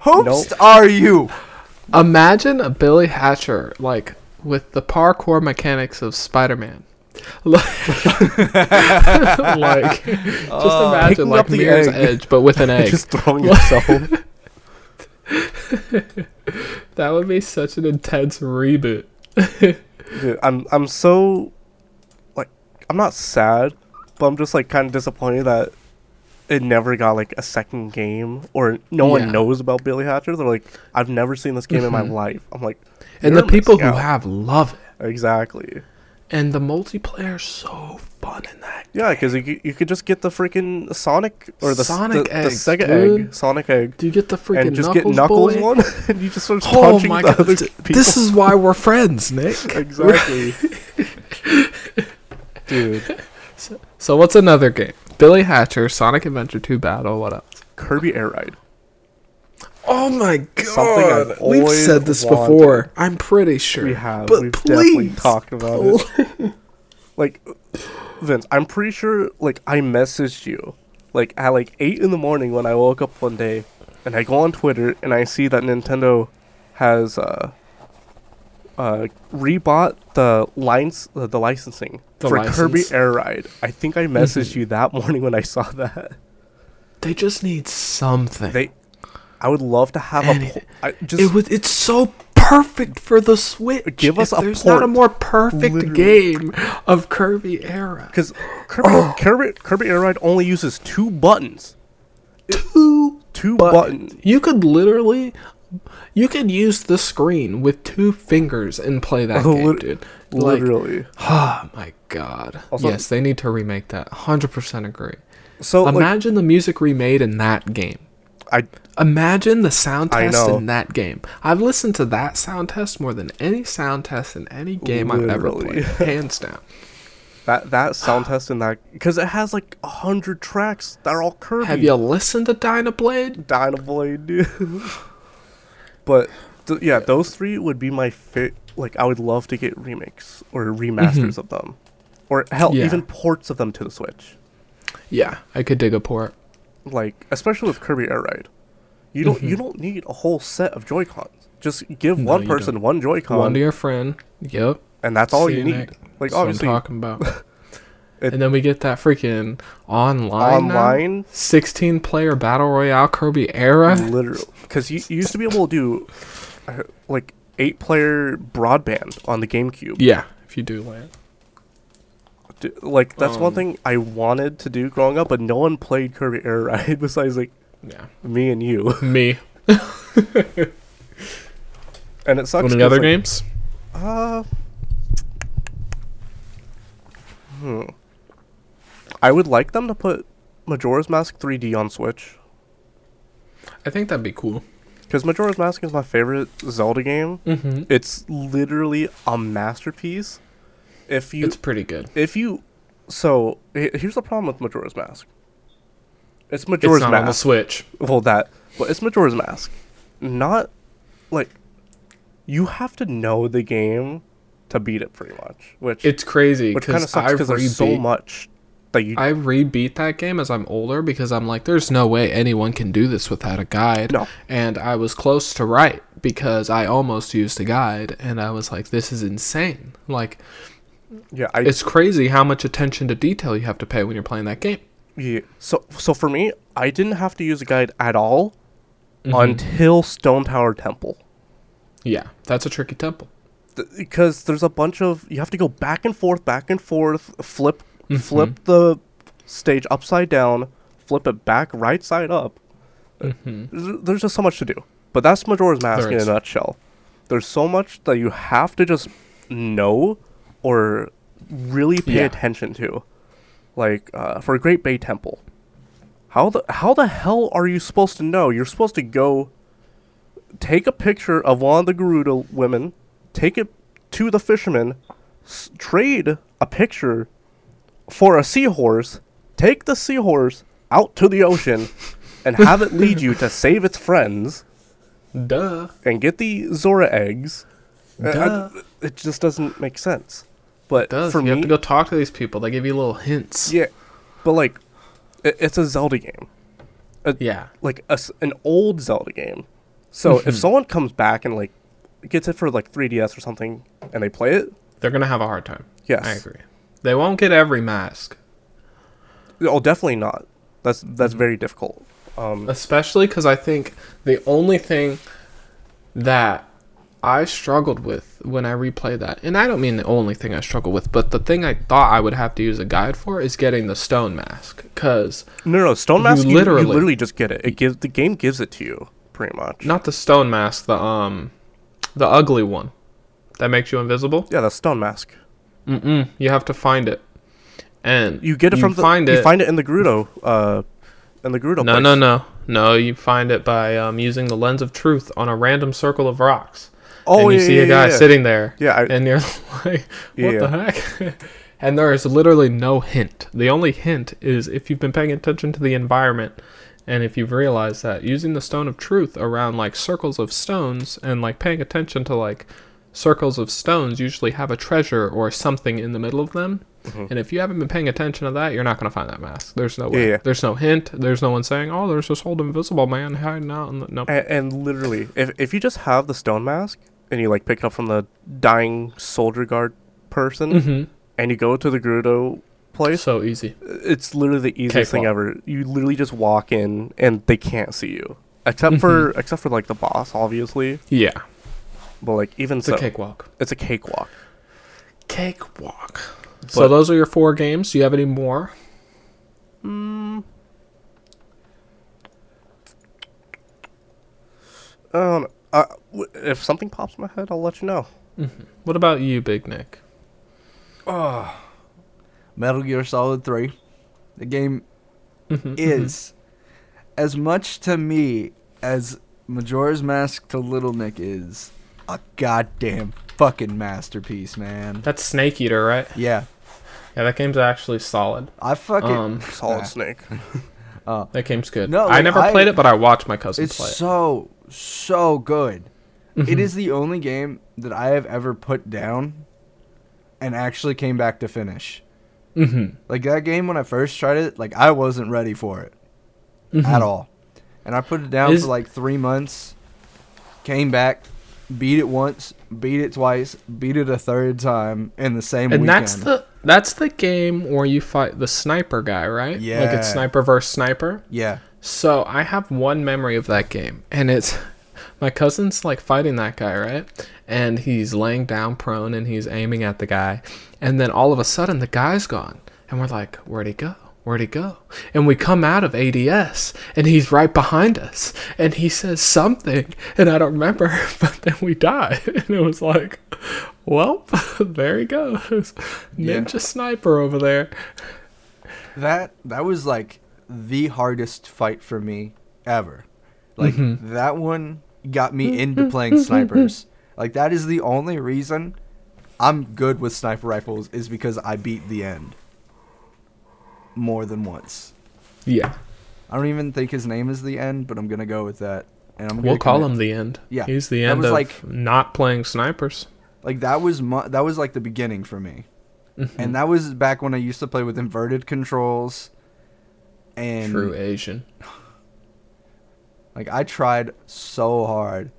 [0.04, 0.60] whoops Nope.
[0.60, 1.30] are you?
[1.94, 6.82] imagine a Billy Hatcher like with the parkour mechanics of Spider-Man.
[7.44, 7.64] like,
[9.56, 10.88] like, just Oh.
[10.94, 11.94] imagine like the Mirror's egg.
[11.94, 12.90] Edge, but with an egg.
[12.90, 13.86] just throwing yourself.
[16.96, 19.04] that would be such an intense reboot.
[20.20, 21.52] Dude, I'm I'm so
[22.36, 22.48] like
[22.90, 23.72] I'm not sad,
[24.18, 25.70] but I'm just like kind of disappointed that
[26.48, 29.24] it never got like a second game or no Yeah.
[29.24, 30.36] one knows about Billy Hatcher.
[30.36, 32.10] They're like, I've never seen this game in my Mhm.
[32.10, 32.42] life.
[32.52, 32.78] I'm like,
[33.22, 33.98] And the people who out.
[33.98, 35.06] have love it.
[35.06, 35.80] exactly.
[36.32, 38.88] And the multiplayer's so fun in that.
[38.94, 42.30] Yeah, because you, could- you could just get the freaking Sonic or the Sonic the,
[42.42, 43.20] the Sega dude.
[43.26, 45.60] egg, Sonic egg, Do you get the freaking and just Knuckles get Knuckles boy?
[45.60, 47.38] one, and you just start Oh punching my god!
[47.38, 47.94] other th- people.
[47.94, 49.56] This is why we're friends, Nick.
[49.74, 50.54] exactly,
[52.66, 53.20] dude.
[53.56, 54.92] So, So what's another game?
[55.18, 57.20] Billy Hatcher, Sonic Adventure 2 Battle.
[57.20, 57.44] What else?
[57.76, 58.56] Kirby Air Ride.
[59.88, 60.66] Oh my god!
[60.66, 62.36] Something I've We've said this wanted.
[62.40, 62.92] before.
[62.96, 63.84] I'm pretty sure.
[63.84, 64.26] We have.
[64.28, 65.80] But We've definitely please, talked about
[66.18, 66.52] it.
[67.16, 67.40] like,
[68.20, 69.30] Vince, I'm pretty sure.
[69.40, 70.74] Like, I messaged you,
[71.12, 73.64] like at like eight in the morning when I woke up one day,
[74.04, 76.28] and I go on Twitter and I see that Nintendo
[76.74, 77.50] has uh,
[78.78, 82.84] uh, rebought the lines, uh, the licensing The for Kirby?
[82.92, 83.46] Air Ride.
[83.62, 84.56] I think I messaged Mhm.
[84.56, 86.12] you that morning when I saw that.
[87.00, 88.52] They just need something.
[88.52, 88.70] They,
[89.42, 90.28] I would love to have a.
[90.28, 90.62] Anything.
[90.80, 91.48] Po- I just it was.
[91.48, 93.96] It's so perfect for the Switch.
[93.96, 95.94] Give us If a There's not a more perfect Literally.
[95.94, 96.54] game
[96.86, 98.04] of Kirby era.
[98.06, 98.32] Because
[98.68, 101.76] Kirby, Kirby, Kirby Air Ride only uses two buttons.
[102.50, 104.12] Two Two buttons.
[104.12, 104.24] buttons.
[104.24, 105.32] You could literally
[106.14, 109.98] You could use the screen with two fingers and play that Oh, game, lit- dude.
[110.32, 111.06] Like, Literally.
[111.20, 112.60] oh my god.
[112.70, 114.10] Also- yes, they need to remake that.
[114.10, 115.14] 100% agree.
[115.60, 117.98] So like, Imagine the music remade in that game.
[118.52, 118.66] I
[118.98, 120.58] Imagine the sound I test know.
[120.58, 121.22] in that game.
[121.42, 125.28] I've listened to that sound test more than any sound test in any game I've
[125.30, 125.82] ever Literally.
[125.82, 126.58] played, hands down.
[127.46, 131.22] that that sound test in that because it has like a hundred tracks that are
[131.22, 131.66] all Kirby.
[131.66, 133.46] Have you listened to Dynablade?
[133.46, 134.46] Dynablade, dude.
[136.04, 136.28] but
[136.66, 138.54] th- yeah, those three would be my fit.
[138.76, 141.76] Like I would love to get remakes or remasters of them,
[142.28, 142.78] or hell, Mm-hmm.
[142.78, 142.84] Yeah.
[142.84, 144.36] even ports of them to the Switch.
[145.10, 146.34] Yeah, I could dig a port.
[146.84, 148.48] Like especially with Kirby Air Ride,
[149.12, 151.28] you don't you don't need a whole set of Joy Cons.
[151.60, 152.24] Just give Mm-hmm.
[152.26, 152.82] No, one person don't.
[152.82, 154.16] one Joy Con, One to your friend.
[154.40, 154.80] Yep.
[155.04, 155.90] and that's all See you need.
[156.18, 157.22] Like That's what I'm talking about.
[157.22, 157.44] It-
[158.32, 160.76] and then we get that freaking online, now?
[160.92, 163.94] online, 16 player battle royale Kirby era.
[163.96, 166.06] literally, because you, you used to be able to do
[166.68, 169.96] uh, like eight player broadband on the GameCube.
[170.00, 171.10] Yeah, if you do land.
[172.62, 175.76] D- like that's one Um, thing I wanted to do growing up, but no one
[175.76, 177.50] played Kirby Air Ride besides like
[177.86, 178.06] Yeah.
[178.22, 178.94] me and you.
[179.02, 179.38] Me.
[182.24, 182.72] And it sucks.
[182.72, 183.42] Any other like, games?
[183.94, 184.44] Uh,
[187.60, 187.82] hmm.
[189.20, 190.24] I would like them to put
[190.66, 192.38] Majora's Mask 3D on Switch
[193.84, 194.62] I think that'd be cool.
[195.02, 197.38] because Majora's Mask is my favorite Zelda game.
[197.46, 197.82] Mm-hmm.
[197.88, 200.38] It's literally a masterpiece.
[201.12, 202.08] If you It's pretty good.
[202.14, 202.62] if you
[203.08, 205.26] so here's the problem with Majora's Mask.
[206.50, 207.84] It's Majora's It's not on the Switch.
[207.98, 209.70] well, that but it's Majora's Mask.
[210.20, 210.70] Not
[211.30, 211.50] like
[212.46, 214.22] you have to know the game
[214.70, 217.76] to beat it pretty much, which It's crazy which kind of because sucks because there's
[217.76, 218.48] so much
[218.92, 222.30] that you I rebeat that game as I'm older because I'm like, there's no way
[222.30, 224.12] anyone can do this without a guide.
[224.12, 224.28] No.
[224.48, 228.70] And I was close to right because I almost used a guide and I was
[228.70, 229.94] like, this is insane.
[230.08, 230.38] Like,
[231.32, 234.22] yeah I it's crazy how much attention to detail you have to pay when you're
[234.22, 234.78] playing that game.
[235.16, 235.40] yeah.
[235.58, 238.54] so so for me I didn't have to use a guide at all
[239.24, 239.36] Mm-hmm.
[239.50, 241.16] until Stone Tower Temple
[242.02, 243.28] Yeah, that's a tricky temple.
[243.96, 247.34] because there's a bunch of you have to go back and forth back and forth
[247.44, 248.16] flip Mm-hmm.
[248.16, 248.98] flip the
[249.46, 250.66] stage upside down
[250.98, 252.58] flip it back right side up
[253.20, 254.74] hmm there's, there's just so much to do
[255.12, 256.76] but that's Majora's Mask in a nutshell
[257.28, 259.06] there's so much that you have to just
[259.48, 260.18] know
[260.62, 261.10] or
[261.50, 262.24] really pay Yeah.
[262.24, 263.02] attention to
[263.76, 265.40] like uh, for Great Bay Temple
[266.28, 269.50] how the how the hell are you supposed to know you're supposed to go
[270.60, 272.92] take a picture of one of the Gerudo women
[273.32, 273.72] take it
[274.12, 274.94] to the fisherman
[275.44, 277.28] s- trade a picture
[278.10, 279.20] for a seahorse
[279.56, 281.88] take the seahorse out to the ocean
[282.44, 284.64] and have it lead you to save its friends
[285.46, 285.88] Duh.
[286.04, 287.64] and get the Zora eggs.
[288.22, 288.68] Uh, I- Duh.
[289.00, 290.44] it just doesn't make sense.
[290.88, 291.32] But does.
[291.32, 292.60] for you me, have to go talk to these people.
[292.60, 293.72] They give you little hints.
[293.72, 293.86] yeah,
[294.44, 294.78] but like,
[295.44, 296.46] it, it's a Zelda game,
[297.38, 297.68] Yeah.
[297.80, 299.64] like a an old Zelda game.
[300.10, 300.48] So Mm-hmm.
[300.50, 301.72] if someone comes back and like
[302.28, 305.40] gets it for like 3DS or something, and they play it, They're going to have
[305.40, 305.84] a hard time.
[306.04, 306.60] yes, I agree.
[307.02, 308.36] They won't get every mask.
[309.62, 310.46] oh, definitely not.
[310.82, 311.14] That's Mm-hmm.
[311.16, 312.04] that's very difficult.
[312.36, 315.18] Um, especially because I think the only thing
[316.14, 316.68] that
[317.24, 320.60] I struggled with when I replay that, and I don't mean the only thing I
[320.60, 323.40] struggle with, but the thing I thought I would have to use a guide for
[323.40, 324.82] is getting the stone mask.
[324.94, 327.60] Because no, no, Stone Mask, you, literally- you literally just get it.
[327.64, 329.84] It gives the game gives it to you pretty much.
[329.86, 331.52] not the stone mask, the um,
[332.16, 332.90] the ugly one
[333.58, 334.48] that makes you invisible.
[334.50, 335.32] Yeah, that's Stone Mask.
[335.86, 336.28] Mm-mm.
[336.38, 337.20] You have to find it,
[338.02, 339.42] and You get it from the find you it.
[339.44, 340.82] find it in the Gerudo, uh,
[341.44, 341.84] in the Gerudo.
[341.84, 342.02] no, place.
[342.02, 342.94] no, no, no.
[342.94, 346.40] You find it by um, using the lens of truth on a random circle of
[346.40, 346.90] rocks.
[347.26, 348.74] Oh, and you yeah, see yeah, a guy yeah, sitting there.
[348.78, 349.40] Yeah, I, and you're
[349.84, 350.06] like,
[350.36, 351.34] what the heck?
[351.80, 353.48] and there is literally no hint.
[353.52, 356.60] The only hint is if you've been paying attention to the environment
[357.06, 361.18] and if you've realized that using the stone of truth around like circles of stones
[361.22, 362.66] and like paying attention to like
[363.12, 366.80] circles of stones usually have a treasure or something in the middle of them.
[367.04, 367.30] Mhm.
[367.30, 369.40] And if you haven't been paying attention to that, you're not going to find that
[369.40, 369.74] mask.
[369.74, 370.20] There's no way.
[370.20, 370.36] Yeah, yeah.
[370.44, 371.10] There's no hint.
[371.12, 374.06] There's no one saying, "Oh, there's this old invisible man hiding out." In the...
[374.08, 374.30] Nope.
[374.30, 377.00] and, and literally, if if you just have the stone mask
[377.32, 378.26] and you like pick up from the
[378.60, 379.94] dying soldier guard
[380.30, 381.02] person, hmm
[381.38, 382.60] and you go to the Gerudo
[382.92, 383.74] place, So easy.
[383.80, 385.56] it's literally the easiest thing ever.
[385.64, 389.86] You literally just walk in and they can't see you, except for except for like
[389.86, 391.00] the boss, obviously.
[391.08, 391.32] Yeah.
[392.22, 393.48] But like even It's so, a cakewalk.
[393.58, 394.28] it's a cakewalk.
[395.26, 396.20] Cakewalk.
[396.68, 397.90] So those are your four games.
[397.90, 398.72] Do you have any more?
[399.82, 400.44] Mm.
[405.14, 405.84] Um, Uh,
[406.34, 408.06] if something pops in my head, I'll let you know.
[408.84, 410.00] What about you, Big Nick?
[411.06, 411.54] Oh,
[412.56, 413.72] Metal Gear Solid 3.
[414.36, 414.82] The game
[415.50, 416.32] Mhm, is
[417.18, 421.70] as much to me as Majora's Mask to Little Nick is
[422.08, 425.00] a goddamn fucking masterpiece, man.
[425.02, 426.06] That's Snake Eater, right?
[426.16, 426.44] Yeah,
[427.16, 428.50] Yeah, that game's actually solid.
[428.60, 429.10] I fucking.
[429.10, 429.84] Um, Solid Ah.
[429.84, 430.18] Snake.
[431.06, 431.90] oh, that game's good.
[431.90, 433.92] No, I never I- played it, but I watched my cousin it's play it.
[433.92, 435.84] so so good.
[436.34, 436.58] It Mhm.
[436.58, 439.44] is the only game that I have ever put down
[440.40, 442.02] and actually came back to finish.
[442.56, 442.96] Mhm.
[443.08, 445.92] Like that game when I first tried it, like I wasn't ready for it
[446.72, 446.84] Mhm.
[446.86, 447.28] at all.
[447.84, 449.74] And I put it down Is- for like 3 months.
[450.64, 451.24] Came back,
[451.76, 455.82] beat it once, beat it twice, beat it a third time in the same And
[455.82, 456.02] weekend.
[456.02, 459.58] that's the that's the game where you fight the sniper guy, right?
[459.58, 461.22] Yeah, Like it's sniper versus sniper.
[461.28, 461.58] yeah.
[461.84, 464.56] So I have one memory of that game, and it's
[465.20, 467.28] my cousin's like fighting that guy, right?
[467.48, 470.42] And he's laying down prone and he's aiming at the guy,
[470.80, 473.96] and then all of a sudden the guy's gone, and we're like, where'd he go?
[474.22, 474.76] Where'd he go?
[475.12, 479.92] And we come out of ADS, and he's right behind us, and he says something,
[480.16, 480.86] and I don't remember,
[481.20, 483.18] but then we die, and it was like,
[483.84, 484.24] well,
[484.60, 485.74] there he goes,
[486.16, 486.38] Yeah.
[486.38, 487.70] ninja sniper over there.
[488.96, 490.20] That that was like
[490.68, 492.34] the hardest fight for me
[492.66, 493.04] ever.
[493.56, 494.10] Like Mhm.
[494.10, 496.86] that one got me into playing snipers.
[497.16, 498.74] Like that is the only reason
[499.40, 502.34] I'm good with sniper rifles is because I beat the end
[503.94, 504.92] more than once.
[505.44, 505.74] Yeah,
[506.30, 508.86] I don't even think his name is the end, but I'm gonna go with that.
[509.18, 510.40] And I'm gonna we'll call commit- him the end.
[510.48, 513.06] Yeah, he's the that end was of like- not playing snipers.
[513.42, 515.64] like that was mu- that was like the beginning for me.
[516.18, 516.40] Mm-hmm.
[516.40, 519.30] And that was back when I used to play with inverted controls.
[520.36, 521.44] And True Asian.
[523.34, 525.30] Like I tried so hard.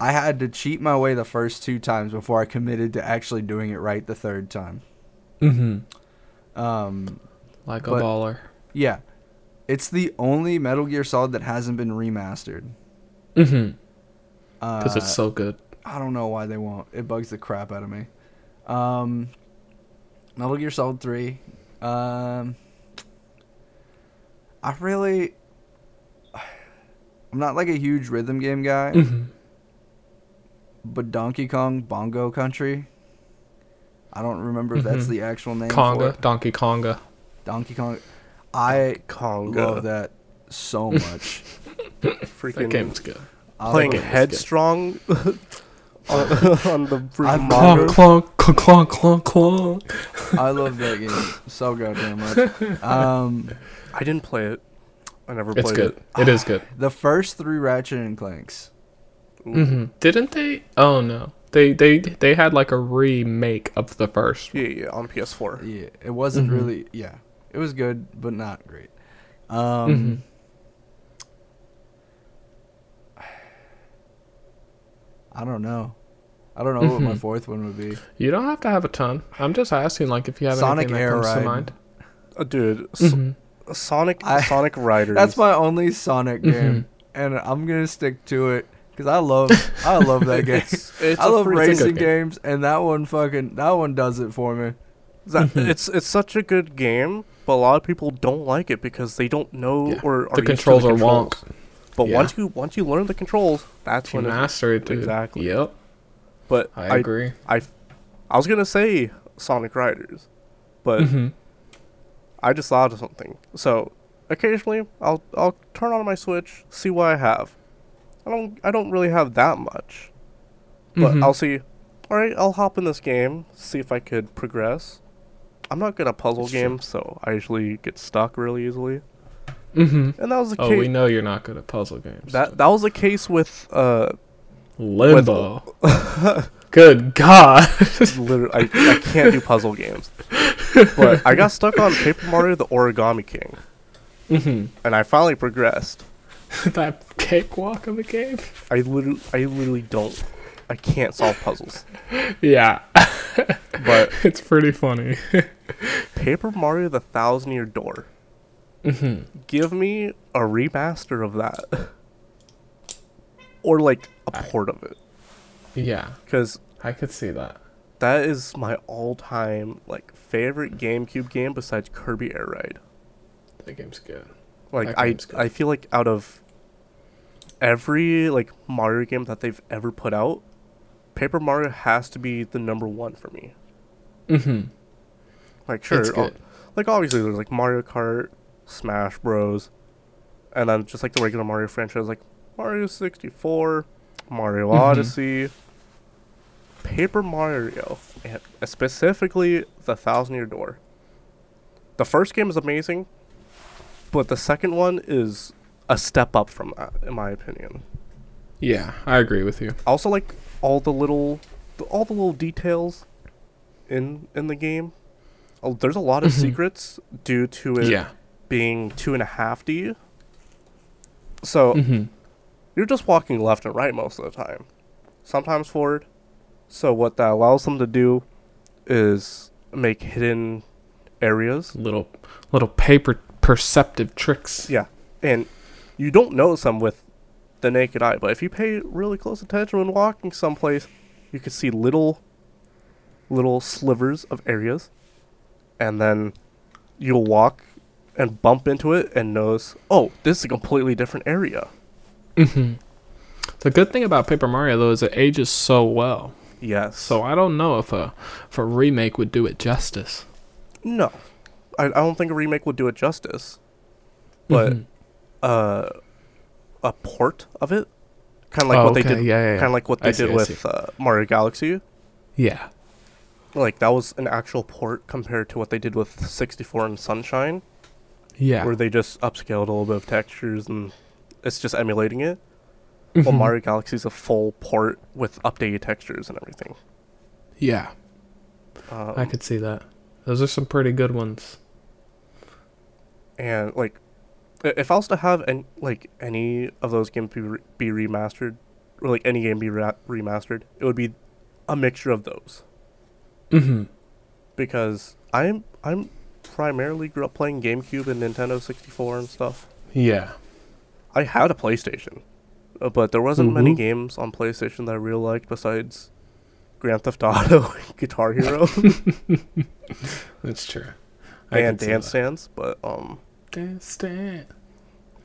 [0.00, 3.42] I had to cheat my way the first two times before I committed to actually
[3.42, 4.82] doing it right the third time.
[5.40, 6.60] Mm-hmm.
[6.60, 7.20] Um,
[7.66, 8.38] Like a But- baller.
[8.72, 8.98] yeah,
[9.68, 12.64] it's the only Metal Gear Solid that hasn't been remastered.
[13.36, 13.76] Mm-hmm.
[14.60, 15.56] Uh, Because it's so good.
[15.84, 16.88] I don't know why they won't.
[16.92, 18.06] It bugs the crap out of me.
[18.66, 19.28] Um,
[20.36, 21.38] Metal Gear Solid Three.
[21.80, 22.56] Um,
[24.62, 25.34] I really.
[26.34, 28.92] I'm not like a huge rhythm game guy.
[28.94, 29.22] Mm-hmm.
[30.84, 32.86] but Donkey Kong Bongo Country.
[34.12, 35.08] I don't remember if that's Mhm.
[35.08, 35.70] the actual name.
[35.70, 36.20] for Conga, it.
[36.20, 36.98] Donkey Konga.
[37.44, 37.98] Donkey Kong.
[38.52, 39.54] I Conga.
[39.56, 40.10] love that
[40.50, 41.42] so much.
[42.02, 43.16] That Freaking game's good.
[43.58, 44.18] I playing love- game is good.
[44.18, 45.16] headstrong on,
[46.10, 47.86] on the freaking I'm monitor.
[47.86, 50.38] Clonk, clonk, clonk, clonk, clonk.
[50.38, 51.10] I love that game
[51.46, 52.82] so goddamn much.
[52.82, 53.48] Um,
[53.94, 54.60] I didn't play it.
[55.28, 55.60] I never played it.
[55.60, 56.22] It's played good.
[56.22, 56.62] It is good.
[56.76, 58.70] the first three Ratchet and Clanks.
[59.46, 59.84] Mm-hmm.
[60.00, 60.62] Didn't they?
[60.76, 61.32] Oh no.
[61.52, 64.54] They they they had like a remake of the first.
[64.54, 65.60] Yeah, yeah, on PS4.
[65.66, 66.54] Yeah, it wasn't Mhm.
[66.54, 66.86] really.
[66.92, 67.16] Yeah,
[67.50, 68.88] it was good, but not great.
[69.50, 70.22] Um,
[73.18, 73.22] Mhm.
[75.32, 75.94] I don't know.
[76.54, 77.18] I don't know what my Mhm.
[77.18, 77.96] fourth one would be.
[78.18, 79.22] You don't have to have a ton.
[79.38, 81.72] I'm just asking, like, if you have Sonic anything that Air comes to mind.
[82.36, 83.36] Uh, dude, S- Mhm.
[83.72, 85.14] Sonic I- Sonic Riders.
[85.16, 86.84] That's my only Sonic game, Mhm.
[87.14, 89.50] and I'm gonna stick to it because I love
[89.84, 90.56] I love that game.
[90.70, 92.04] It's, it's I a love freaking- racing game.
[92.28, 94.74] games, and that one fucking that one does it for me.
[95.26, 95.68] that- Mhm.
[95.70, 99.16] it's it's such a good game, but a lot of people don't like it because
[99.16, 100.00] they don't know Yeah.
[100.02, 101.28] or are The used to controls are controls.
[101.34, 101.48] wonk.
[101.96, 102.16] But Yeah.
[102.16, 104.98] once you once you learn the controls, that's You when it, master it, dude.
[104.98, 105.46] Exactly.
[105.46, 105.72] Yep.
[106.48, 107.32] But I, I, agree.
[107.46, 107.60] I
[108.30, 110.26] I was gonna say Sonic Riders,
[110.84, 111.28] but hmm
[112.42, 113.38] I just thought of something.
[113.54, 113.92] So
[114.30, 117.54] occasionally I'll I'll turn on my Switch, see what I have.
[118.26, 120.10] I don't I don't really have that much,
[120.94, 121.22] but Mhm.
[121.22, 121.60] I'll see.
[122.10, 125.00] All right, I'll hop in this game, see if I could progress.
[125.70, 126.60] I'm not good at puzzle That's true.
[126.60, 129.00] games, so I usually get stuck really easily.
[129.74, 130.78] hmm And that was the Oh, case.
[130.78, 132.32] we know you're not good at puzzle games.
[132.32, 134.10] that that was the case with uh
[134.78, 135.62] Limbo.
[136.70, 137.68] Good God.
[138.16, 140.10] literally I, I can't do puzzle games.
[140.96, 143.56] But I got stuck on Paper Mario the Origami King
[144.28, 146.04] hmm and I finally progressed.
[146.66, 148.38] that cakewalk of a game.
[148.70, 150.22] I literally I literally don't
[150.70, 151.84] I can't solve puzzles.
[152.40, 152.80] Yeah,
[153.84, 155.16] But it's pretty funny.
[156.14, 158.06] Paper Mario the Thousand Year Door.
[158.84, 161.88] hmm Give me a remaster of that.
[163.62, 164.96] or like a I- port of it.
[165.74, 167.56] Yeah, Cuz I could see that.
[168.02, 172.78] That is my all-time like favorite GameCube game besides Kirby Air Ride.
[173.64, 174.26] That game's good.
[174.72, 175.34] Like That I good.
[175.34, 176.40] I feel like out of
[177.60, 180.42] every like Mario game that they've ever put out,
[181.14, 183.54] Paper Mario has to be the number one for me.
[184.28, 184.68] Mm-hmm.
[185.68, 186.32] Like sure,
[186.74, 188.30] like obviously there's like Mario Kart,
[188.66, 189.70] Smash Bros,
[190.56, 192.20] and then just like the regular Mario franchise, like
[192.58, 193.86] Mario 64,
[194.28, 194.78] Mario Mhm.
[194.78, 195.50] Odyssey,
[196.82, 200.78] Paper Mario, and specifically the Thousand Year Door.
[201.96, 203.06] The first game is amazing,
[204.10, 205.52] but the second one is
[205.88, 207.82] a step up from that, in my opinion.
[208.60, 209.74] Yeah, I agree with you.
[209.86, 211.40] I also like all the little,
[211.76, 213.06] the, all the little details
[213.88, 214.92] in in the game.
[215.62, 216.40] Oh, there's a lot of Mhm.
[216.40, 218.08] secrets due to it Yeah.
[218.48, 219.94] being two and a half D.
[221.42, 222.04] So Mm-hmm.
[222.76, 224.64] you're just walking left and right most of the time,
[225.24, 226.06] sometimes forward.
[226.72, 228.22] So what that allows them to do
[228.86, 230.62] is make hidden
[231.20, 231.76] areas.
[231.76, 232.08] Little
[232.50, 234.70] little paper perceptive tricks.
[234.70, 234.86] Yeah,
[235.22, 235.44] and
[235.98, 237.04] you don't notice them with
[237.60, 240.88] the naked eye, but if you pay really close attention when walking someplace,
[241.30, 242.22] you can see little,
[243.28, 244.90] little slivers of areas,
[245.78, 246.32] and then
[246.98, 247.64] you'll walk
[248.16, 251.68] and bump into it and notice, oh, this is a completely different area.
[252.36, 252.74] Mm-hmm.
[253.60, 256.32] The good thing about Paper Mario though is it ages so well.
[256.62, 256.96] Yes.
[256.98, 258.14] So I don't know if a
[258.50, 260.24] if a remake would do it justice.
[260.84, 261.10] no,
[261.78, 263.58] I, I don't think a remake would do it justice,
[264.48, 264.84] but Mhm.
[265.42, 265.88] uh,
[266.84, 267.88] a port of it,
[268.50, 269.58] kind of like Oh, what they okay, did, yeah, yeah, yeah.
[269.58, 271.80] kind of like what they did with uh, Mario Galaxy.
[272.36, 272.68] yeah.
[273.54, 277.60] like that was an actual port compared to what they did with 64 and Sunshine,
[278.38, 278.64] Yeah.
[278.64, 280.90] where they just upscaled a little bit of textures and
[281.44, 282.38] it's just emulating it.
[283.14, 283.38] Well, Mhm.
[283.38, 286.74] Mario Galaxy is a full port with updated textures and everything.
[287.58, 287.90] Yeah,
[288.90, 289.82] Um, I could see that.
[290.24, 291.58] Those are some pretty good ones.
[293.38, 293.96] and like,
[294.64, 298.56] if I was to have any like any of those games be, re- be remastered,
[299.00, 301.14] or like any game be ra- remastered, it would be
[301.68, 302.62] a mixture of those
[303.50, 303.84] Mm-hmm.
[304.56, 306.10] because I'm I'm
[306.42, 309.66] primarily grew up playing GameCube and Nintendo 64 and stuff.
[309.92, 310.32] Yeah.
[311.14, 312.22] I had a PlayStation,
[312.82, 313.76] uh, but there wasn't many Mhm.
[313.76, 316.10] games on PlayStation that I really liked besides
[316.80, 318.66] Grand Theft Auto, and Guitar Hero,
[320.44, 320.86] That's true.
[321.50, 322.10] I and Dance.
[322.12, 322.48] Dance.
[322.54, 323.20] But um,
[323.50, 324.50] Dance Dance.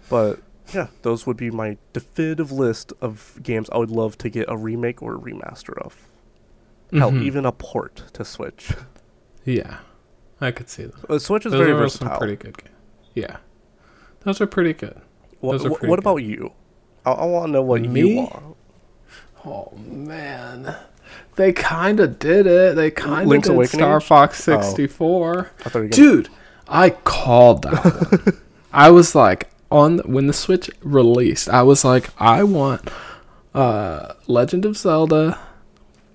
[0.09, 0.39] but
[0.73, 4.57] yeah, those would be my definitive list of games I would love to get a
[4.57, 5.95] remake or a remaster of.
[6.91, 7.23] Hell, Mhm.
[7.23, 8.71] even a port to Switch.
[9.45, 9.77] Yeah,
[10.41, 11.09] I could see that.
[11.09, 12.17] Uh, Switch is Those very are versatile.
[12.17, 12.75] pretty good games.
[13.15, 13.37] Yeah,
[14.21, 14.99] those are pretty good.
[15.39, 15.99] What, are pretty what good.
[15.99, 16.51] about you?
[17.07, 18.09] I, I want to know what Me?
[18.09, 18.55] you want.
[19.45, 20.75] Oh man,
[21.35, 22.75] they kind of did it.
[22.75, 23.79] They kind of did Awakening?
[23.79, 24.59] Star Fox Oh.
[24.61, 25.51] 64.
[25.65, 26.29] I thought you were gonna- Dude,
[26.67, 28.35] I called that.
[28.73, 32.89] I was like, on when the Switch released, I was like, I want
[33.55, 35.39] uh Legend of Zelda,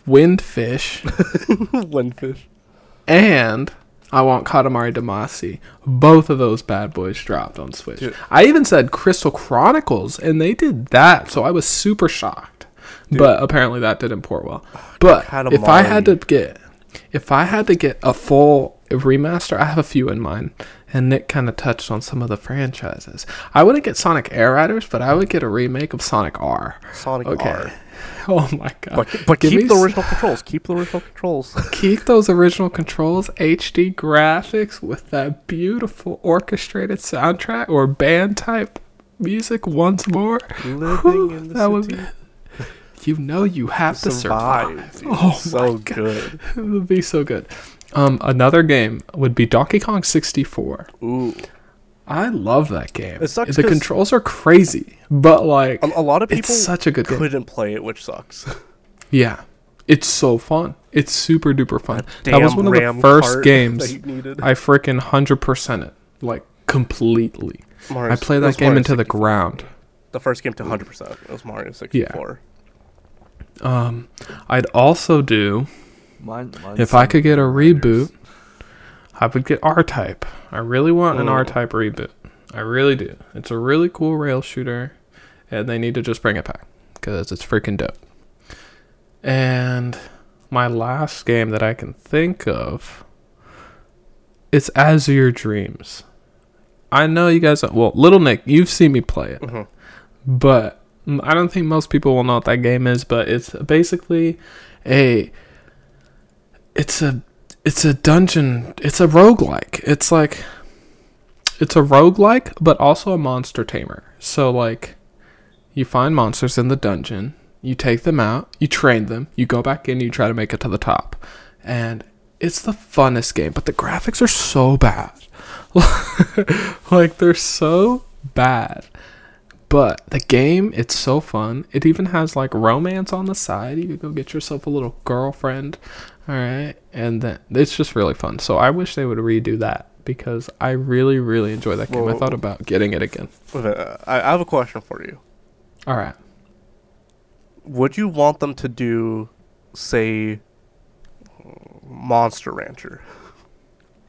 [0.07, 1.01] Windfish,
[1.73, 2.41] Windfish.
[3.09, 3.73] and
[4.13, 5.59] I want Katamari Damacy.
[5.87, 8.01] Both of those bad boys dropped on Switch.
[8.01, 8.15] Dude.
[8.31, 12.67] I even said Crystal Chronicles, and they did that, so I was super shocked.
[13.11, 14.65] But apparently that didn't port well.
[15.01, 16.59] But if I had to get,
[17.11, 20.53] if I had to get a full remaster, I have a few in mind.
[20.95, 23.27] And Nick kind of touched on some of the franchises.
[23.55, 26.77] I wouldn't get Sonic Air Riders, but I would get a remake of Sonic R.
[26.93, 27.49] Sonic Okay.
[27.51, 27.73] R.
[28.29, 28.95] Oh my god!
[28.97, 30.43] But, but keep the s- original controls.
[30.43, 31.69] Keep the original controls.
[31.73, 38.79] keep those original controls, HD graphics with that beautiful orchestrated soundtrack or band type
[39.19, 40.39] music once more.
[40.65, 42.03] Living in the that would city.
[43.05, 44.93] you know you have to survive.
[44.93, 45.09] dude.
[45.11, 45.85] Oh so my God.
[45.85, 46.41] good.
[46.57, 47.47] it would be so good.
[47.95, 50.87] Um, another game would be Donkey Kong 64.
[51.03, 51.35] Ooh.
[52.13, 53.19] I love that game.
[53.23, 56.63] It sucks the 'cause- controls are crazy, but like A, a lot of people it's
[56.65, 58.45] such a good couldn't play it, which sucks.
[59.11, 59.41] Yeah,
[59.89, 60.75] it's so fun.
[60.93, 61.99] It's super duper fun.
[62.25, 64.41] that Damn was one of RAM the first games that you needed.
[64.43, 67.61] I freaking hundred percent it like completely.
[67.91, 69.65] Mario I s- played it that game Mario into the ground.
[70.13, 71.11] The first game to 100%.
[71.23, 72.39] It was Mario 64.
[73.63, 74.09] Um,
[74.49, 75.67] I'd also do
[76.21, 77.81] Mine, if I could get a Riders.
[78.11, 78.13] reboot.
[79.23, 80.25] I would get R Type.
[80.51, 81.29] I really want an.
[81.29, 82.11] R Type reboot.
[82.53, 83.17] I really do.
[83.35, 84.95] It's a really cool rail shooter,
[85.49, 87.97] and they need to just bring it back because it's freaking dope.
[89.23, 89.97] And
[90.51, 93.05] my last game that I can think of,
[94.51, 96.03] it's Azure Dreams.
[96.91, 97.63] I know you guys.
[97.63, 99.67] Well, Little Nick, you've seen me play it Mhm.
[100.27, 100.81] but
[101.23, 103.05] I don't think most people will know what that game is.
[103.05, 104.37] But it's basically
[104.85, 105.31] a
[106.75, 107.23] it's a
[107.65, 108.75] it's a dungeon.
[108.83, 109.81] It's a roguelike.
[109.85, 110.45] It's like
[111.61, 114.03] it's a roguelike, but also a monster tamer.
[114.19, 114.97] So like
[115.75, 119.63] you find monsters in the dungeon, you take them out, you train them, you go
[119.63, 121.17] back in, you try to make it to the top.
[121.63, 122.05] And
[122.41, 125.13] it's the funnest game, but the graphics are so bad.
[126.91, 128.05] like they're so
[128.35, 128.87] bad.
[129.69, 131.65] But the game, it's so fun.
[131.73, 133.79] It even has like romance on the side.
[133.79, 135.79] You could go get yourself a little girlfriend.
[136.29, 136.75] All right.
[136.93, 138.39] And then it's just really fun.
[138.39, 142.07] So I wish they would redo that because I really, really enjoy that game.
[142.09, 143.29] I thought about getting it again.
[143.55, 145.19] Wait I, I have a question for you.
[145.87, 146.15] All right.
[147.65, 149.29] Would you want them to do,
[149.75, 150.41] say,
[151.85, 153.03] Monster Rancher?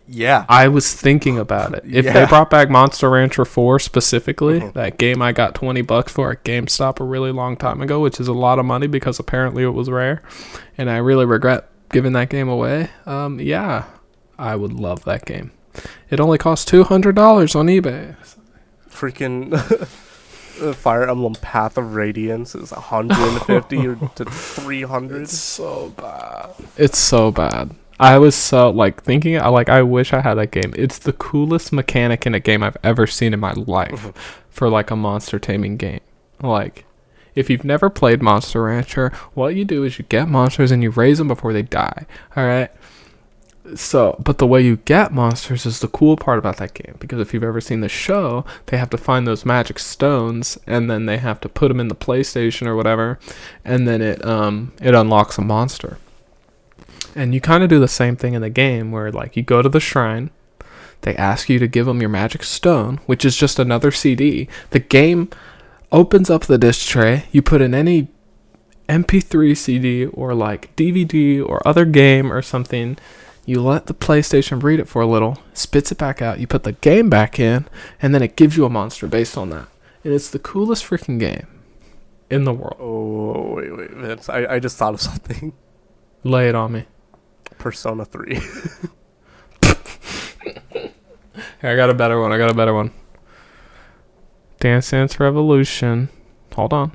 [0.07, 0.45] Yeah.
[0.49, 1.83] I was thinking about it.
[1.87, 4.73] If they brought back Monster Rancher 4 specifically, Mhm.
[4.73, 8.19] that game I got 20 bucks for at GameStop a really long time ago, which
[8.19, 10.21] is a lot of money because apparently it was rare,
[10.77, 12.89] and I really regret giving that game away.
[13.05, 13.85] Um, yeah,
[14.37, 15.51] I would love that game.
[16.09, 18.15] It only costs $200 on eBay.
[18.89, 19.57] Freaking
[20.75, 25.21] Fire Emblem Path of Radiance is 150 or to 300.
[25.23, 26.51] It's so bad.
[26.77, 27.75] It's so bad.
[27.99, 30.73] I was so like thinking I like I wish I had that game.
[30.75, 34.11] It's the coolest mechanic in a game I've ever seen in my life
[34.49, 36.01] for like a monster taming game.
[36.41, 36.85] Like
[37.35, 40.89] if you've never played Monster Rancher, what you do is you get monsters and you
[40.89, 42.05] raise them before they die.
[42.35, 42.69] All right?
[43.75, 47.19] So, but the way you get monsters is the cool part about that game because
[47.19, 51.05] if you've ever seen the show, they have to find those magic stones and then
[51.05, 53.19] they have to put them in the PlayStation or whatever,
[53.63, 55.97] and then it um it unlocks a monster.
[57.15, 59.61] And you kind of do the same thing in the game where like you go
[59.61, 60.29] to the shrine,
[61.01, 64.49] they ask you to give them your magic stone, which is just another CD.
[64.71, 65.29] The game
[65.93, 68.09] opens up the disc tray, you put in any
[68.89, 72.97] MP3 CD or like DVD or other game or something.
[73.45, 76.63] You let the PlayStation read it for a little, spits it back out, you put
[76.63, 77.67] the game back in,
[78.01, 79.67] and then it gives you a monster based on that.
[80.03, 81.47] And it's the coolest freaking game
[82.29, 82.77] in the world.
[82.79, 84.29] Oh, wait, wait, Vince.
[84.29, 85.53] I, I just thought of something.
[86.23, 86.85] Lay it on me.
[87.57, 88.35] Persona 3.
[91.61, 92.31] Here, I got a better one.
[92.31, 92.91] I got a better one.
[94.63, 96.07] Dance Dance Revolution.
[96.55, 96.93] Hold on.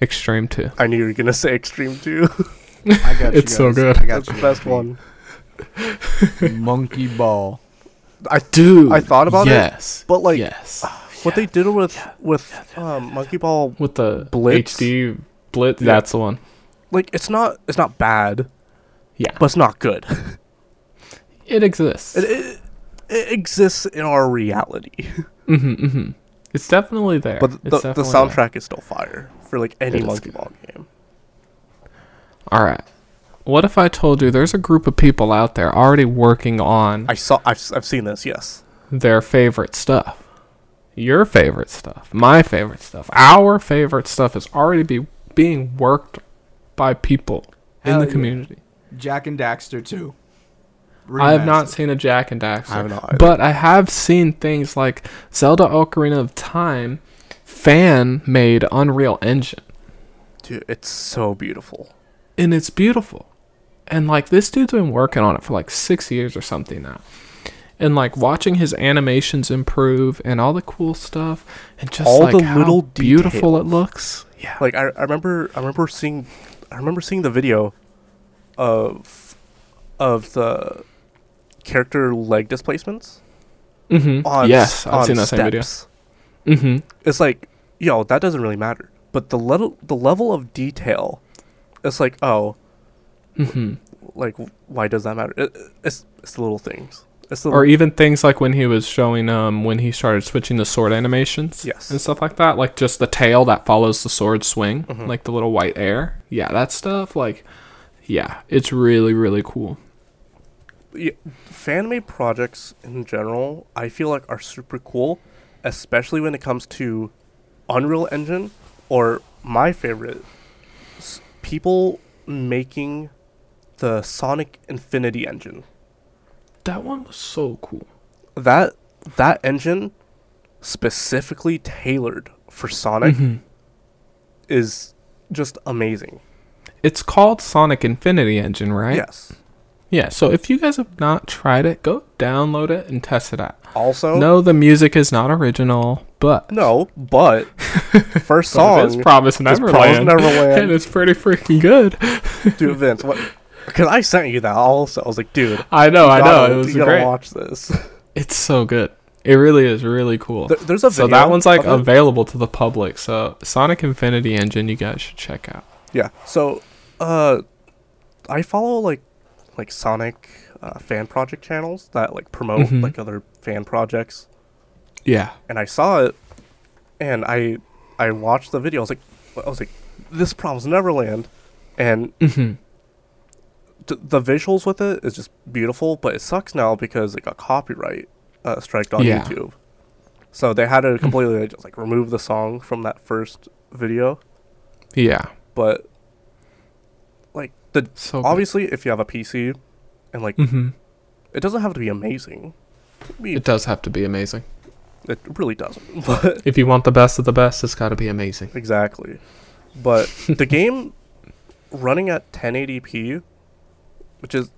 [0.00, 0.70] Extreme 2.
[0.78, 2.26] I knew you were going to say Extreme 2.
[2.86, 3.98] I got you It's so good.
[3.98, 4.98] I got That's the you best one.
[6.58, 7.60] Monkey Ball.
[8.30, 8.90] I do.
[8.90, 10.06] I thought about it, yes.
[10.08, 10.86] but like yes.
[11.22, 14.78] what they did with with um, Monkey Ball, With the Blitz?
[14.78, 15.20] HD
[15.50, 15.82] Blitz.
[15.82, 15.86] Yeah.
[15.86, 16.38] That's the one.
[16.92, 18.48] like it's not it's not bad,
[19.18, 19.32] Yeah.
[19.38, 20.06] but it's not good.
[21.44, 22.16] It exists.
[22.16, 22.60] It, it,
[23.10, 25.10] it exists in our reality,
[25.46, 26.10] Mm hmm Mm hmm
[26.52, 27.40] It's definitely there.
[27.40, 30.34] but the, It's the soundtrack is still fire for like any It is Monkey good.
[30.34, 30.86] Ball game.
[32.50, 32.82] All right.
[33.44, 37.06] What if I told you there's a group of people out there already working on
[37.08, 38.24] I saw I've I've seen this.
[38.24, 40.22] Yes, their favorite stuff?
[40.94, 46.18] Your favorite stuff, my favorite stuff, our favorite stuff is already be being worked
[46.76, 47.46] by people
[47.84, 48.12] in the yeah.
[48.12, 48.58] community.
[48.96, 49.82] Jak and Daxter
[51.08, 51.20] 2.
[51.20, 52.70] I have not seen a Jak and Daxter.
[52.70, 53.18] I have not either.
[53.18, 57.00] But I have seen things like Zelda Ocarina of Time
[57.44, 59.60] fan made Unreal Engine.
[60.42, 61.94] dude, it's so beautiful.
[62.36, 63.26] And it's beautiful.
[63.86, 67.00] And like this dude's been working on it for like six years or something now.
[67.78, 71.44] And like watching his animations improve and all the cool stuff
[71.78, 74.24] and just All like the how little beautiful it looks.
[74.38, 74.56] Yeah.
[74.60, 76.26] Like I, I remember I remember seeing
[76.70, 77.74] I remember seeing the video
[78.56, 79.36] of
[79.98, 80.84] of the
[81.64, 83.20] character leg displacements
[83.90, 84.26] Mm-hmm.
[84.26, 85.60] on yes, I've on seen that same video.
[86.46, 86.76] Mm-hmm.
[87.04, 87.48] It's like,
[87.78, 88.90] yo, that doesn't really matter.
[89.12, 91.20] But the level the level of detail,
[91.84, 92.56] it's like, oh,
[93.38, 93.74] Mm-hmm.
[94.14, 94.34] like
[94.66, 95.34] why does that matter?
[95.36, 97.04] It, it's it's the little things.
[97.30, 100.56] It's the Or even things like when he was showing um when he started switching
[100.56, 101.64] the sword animations.
[101.64, 101.90] Yes.
[101.90, 102.56] And stuff like that.
[102.56, 104.84] Like just the tail that follows the sword swing.
[104.84, 105.06] Mhm.
[105.06, 106.22] Like the little white air.
[106.30, 107.44] Yeah, that stuff, like
[108.04, 109.78] yeah, it's really, really cool.
[110.94, 111.12] yeah,
[111.62, 115.18] fan made projects in general, I feel like are super cool,
[115.64, 117.10] especially when it comes to
[117.68, 118.50] Unreal Engine
[118.88, 120.24] or my favorite,
[120.98, 123.10] s- people making
[123.78, 125.62] the Sonic Infinity engine.
[126.64, 127.86] That one was so cool.
[128.34, 128.74] That
[129.16, 129.92] that engine
[130.60, 133.40] specifically tailored for Sonic Mhm.
[134.48, 134.94] is
[135.30, 136.20] just amazing.
[136.82, 138.96] It's called Sonic Infinity Engine, right?
[138.96, 139.32] Yes.
[139.92, 143.40] Yeah, so if you guys have not tried it, go download it and test it
[143.40, 143.56] out.
[143.74, 147.44] Also, No, the music is not original, but no, but
[148.22, 150.52] first song, Promise is Promise Neverland, Neverland.
[150.62, 151.96] and it's pretty freaking good.
[152.56, 153.18] dude, Vince, what?
[153.66, 155.02] Because I sent you that also.
[155.02, 157.04] I was like, dude, I know, I know, gotta- it was you gotta great.
[157.04, 157.70] watch this.
[158.14, 158.90] It's so good.
[159.24, 160.48] It really is really cool.
[160.48, 162.96] There, there's a so that one's like available to the public.
[162.98, 165.64] So Sonic Infinity Engine, you guys should check out.
[165.92, 166.08] Yeah.
[166.24, 166.62] So,
[166.98, 167.42] uh,
[168.28, 169.00] I follow like
[169.58, 170.28] like Sonic
[170.62, 172.82] uh, fan project channels that like promote Mhm.
[172.82, 174.28] like other fan projects,
[175.04, 175.30] Yeah.
[175.48, 176.14] and I saw it,
[177.00, 177.58] and I
[177.98, 178.80] I watched the video.
[178.80, 179.00] I was like,
[179.44, 179.70] I was like,
[180.10, 181.28] this problem's Neverland,
[181.78, 182.52] and hmm
[183.86, 185.96] t- the visuals with it is just beautiful.
[185.96, 188.08] But it sucks now because it got copyright
[188.44, 189.22] uh, striked on Yeah.
[189.24, 189.52] YouTube.
[190.32, 194.18] So they had to completely just like remove the song from that first video.
[194.94, 195.26] Yeah.
[195.54, 195.86] But
[197.72, 199.54] the So obviously if you have a PC
[200.12, 200.68] and like hmm
[201.32, 202.52] it doesn't have to be amazing.
[203.02, 204.44] I mean, It does have to be amazing.
[205.08, 206.04] it really doesn't.
[206.06, 208.50] But If you want the best of the best, it's got to be amazing.
[208.54, 209.18] exactly.
[209.74, 210.92] But the game
[211.70, 213.22] running at 1080p,
[214.20, 214.50] which is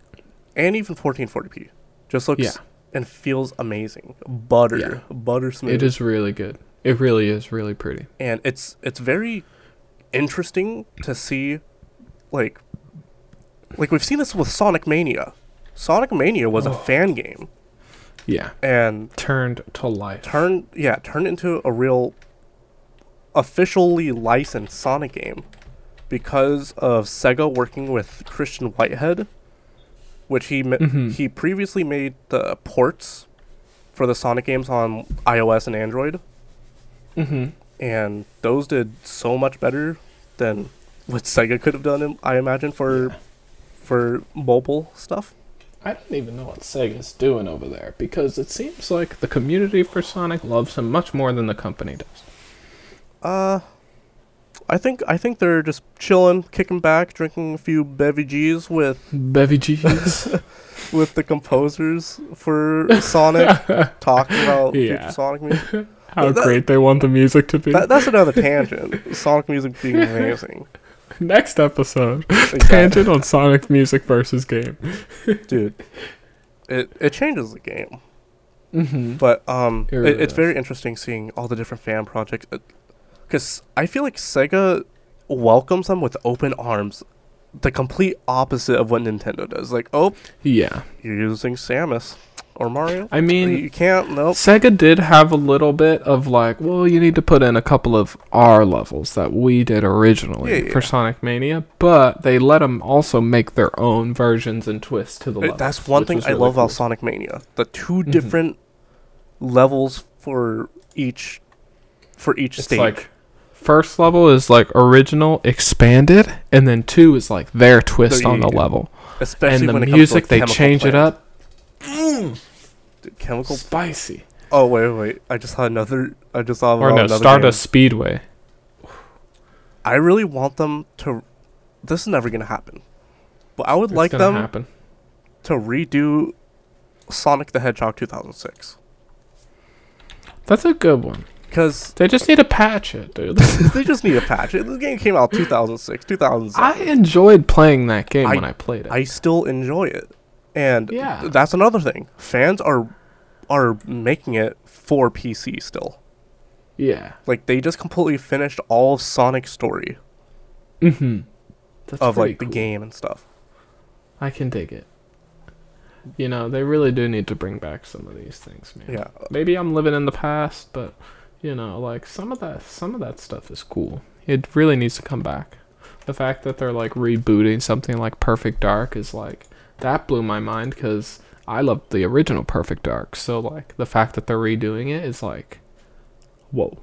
[0.56, 1.68] and even 1440p,
[2.08, 2.50] just looks Yeah.
[2.92, 4.16] and feels amazing.
[4.26, 5.00] Butter, Yeah.
[5.14, 5.74] butter smooth.
[5.74, 6.58] It is really good.
[6.82, 8.06] It really is really pretty.
[8.18, 9.44] and it's it's very
[10.12, 11.60] interesting to see
[12.32, 12.58] like
[13.78, 15.32] like we've seen this with Sonic Mania.
[15.74, 16.74] Sonic Mania was a Oh.
[16.74, 17.48] fan game
[18.26, 18.50] Yeah.
[18.62, 20.22] and Turned to life.
[20.22, 22.14] turned yeah, turned into a real
[23.34, 25.42] officially licensed Sonic game
[26.08, 29.26] because of Sega working with Christian Whitehead,
[30.28, 31.12] which he Mhm.
[31.12, 33.26] he previously made the ports
[33.92, 36.20] for the Sonic games on iOS and Android.
[37.16, 37.46] hmm
[37.80, 39.96] and those did so much better
[40.36, 40.68] than
[41.06, 42.18] what Sega could have done.
[42.22, 43.14] I imagine for Yeah.
[43.84, 45.34] For mobile stuff.
[45.84, 49.82] I don't even know what Sega's doing over there because it seems like the community
[49.82, 52.22] for Sonic loves him much more than the company does.
[53.22, 53.60] Uh,
[54.68, 59.58] I think I think they're just chilling, kicking back, drinking a few beverages with Bevy
[59.58, 60.28] G's.
[60.92, 63.48] with the composers for Sonic,
[64.00, 65.86] talking about future Sonic music.
[66.08, 67.72] How That- great they want the music to be.
[67.72, 69.16] That, that's another tangent.
[69.16, 70.66] Sonic music being amazing,
[71.20, 72.58] Next episode, Exactly.
[72.60, 74.76] tangent on Sonic music versus game.
[75.48, 75.74] dude.
[76.68, 78.00] It it changes the game.
[78.72, 79.14] Mm-hmm.
[79.14, 80.36] But um, It it it's does.
[80.36, 82.46] very interesting seeing all the different fan projects,
[83.26, 84.84] because I feel like Sega
[85.28, 87.02] welcomes them with open arms,
[87.60, 89.72] the complete opposite of what Nintendo does.
[89.72, 92.16] Like, oh, Yeah, you're using Samus
[92.56, 93.08] or Mario.
[93.10, 94.10] I mean, you can't.
[94.12, 94.36] Nope.
[94.36, 97.62] Sega did have a little bit of like, well, you need to put in a
[97.62, 100.86] couple of R levels that we did originally Yeah, for yeah.
[100.86, 105.40] Sonic Mania, but they let them also make their own versions and twists to the
[105.40, 105.58] levels.
[105.58, 106.62] That's one thing I really love cool.
[106.64, 107.42] about Sonic Mania.
[107.56, 108.10] The 2 Mhm.
[108.10, 108.56] different
[109.40, 111.40] levels for each
[112.16, 112.78] for each It's stage.
[112.78, 113.08] like
[113.52, 118.48] first level is like original expanded, and then two is like their twist on the
[118.52, 118.58] yeah.
[118.58, 118.90] level.
[119.20, 121.16] Especially and the when it comes to, music they change it Plant.
[121.86, 122.38] Up.
[123.02, 123.56] Dude, Chemical.
[123.56, 124.24] Spicy.
[124.52, 125.22] Oh wait, wait, wait!
[125.28, 126.14] I just saw another.
[126.32, 127.68] I just saw Or no, another Stardust game.
[127.70, 128.20] Speedway.
[129.84, 131.22] I really want them to.
[131.82, 132.82] This is never gonna happen,
[133.56, 134.66] but I would It's like them happen.
[135.44, 136.32] to redo
[137.10, 138.78] Sonic the Hedgehog 2006
[140.46, 141.24] That's a good one.
[141.48, 143.36] because They just need to patch it, dude.
[143.74, 144.54] they just need a patch.
[144.54, 146.64] It- This game came out 2006, 2007.
[146.64, 148.92] I enjoyed playing that game I- when I played it.
[148.92, 150.10] I still enjoy it,
[150.54, 151.28] and Yeah.
[151.28, 152.08] that's another thing.
[152.16, 152.94] Fans are
[153.50, 156.00] are making it for PC still.
[156.76, 157.12] yeah.
[157.26, 159.98] Like they just completely finished all of Sonic's story
[160.80, 161.20] Mm-hmm.
[162.00, 163.26] Of like the game and stuff.
[164.20, 164.86] I can dig it.
[166.16, 168.90] You know, they really do need to bring back some of these things, man.
[168.92, 170.94] Yeah, Maybe I'm living in the past, but
[171.40, 174.02] you know, like some of that some of that stuff is cool.
[174.26, 175.56] It really needs to come back.
[176.06, 179.46] The fact that they're like rebooting something like Perfect Dark is like
[179.78, 183.16] that blew my mind cuz I loved the original Perfect Dark.
[183.16, 185.60] So like the fact that they're redoing it is like
[186.50, 186.78] whoa.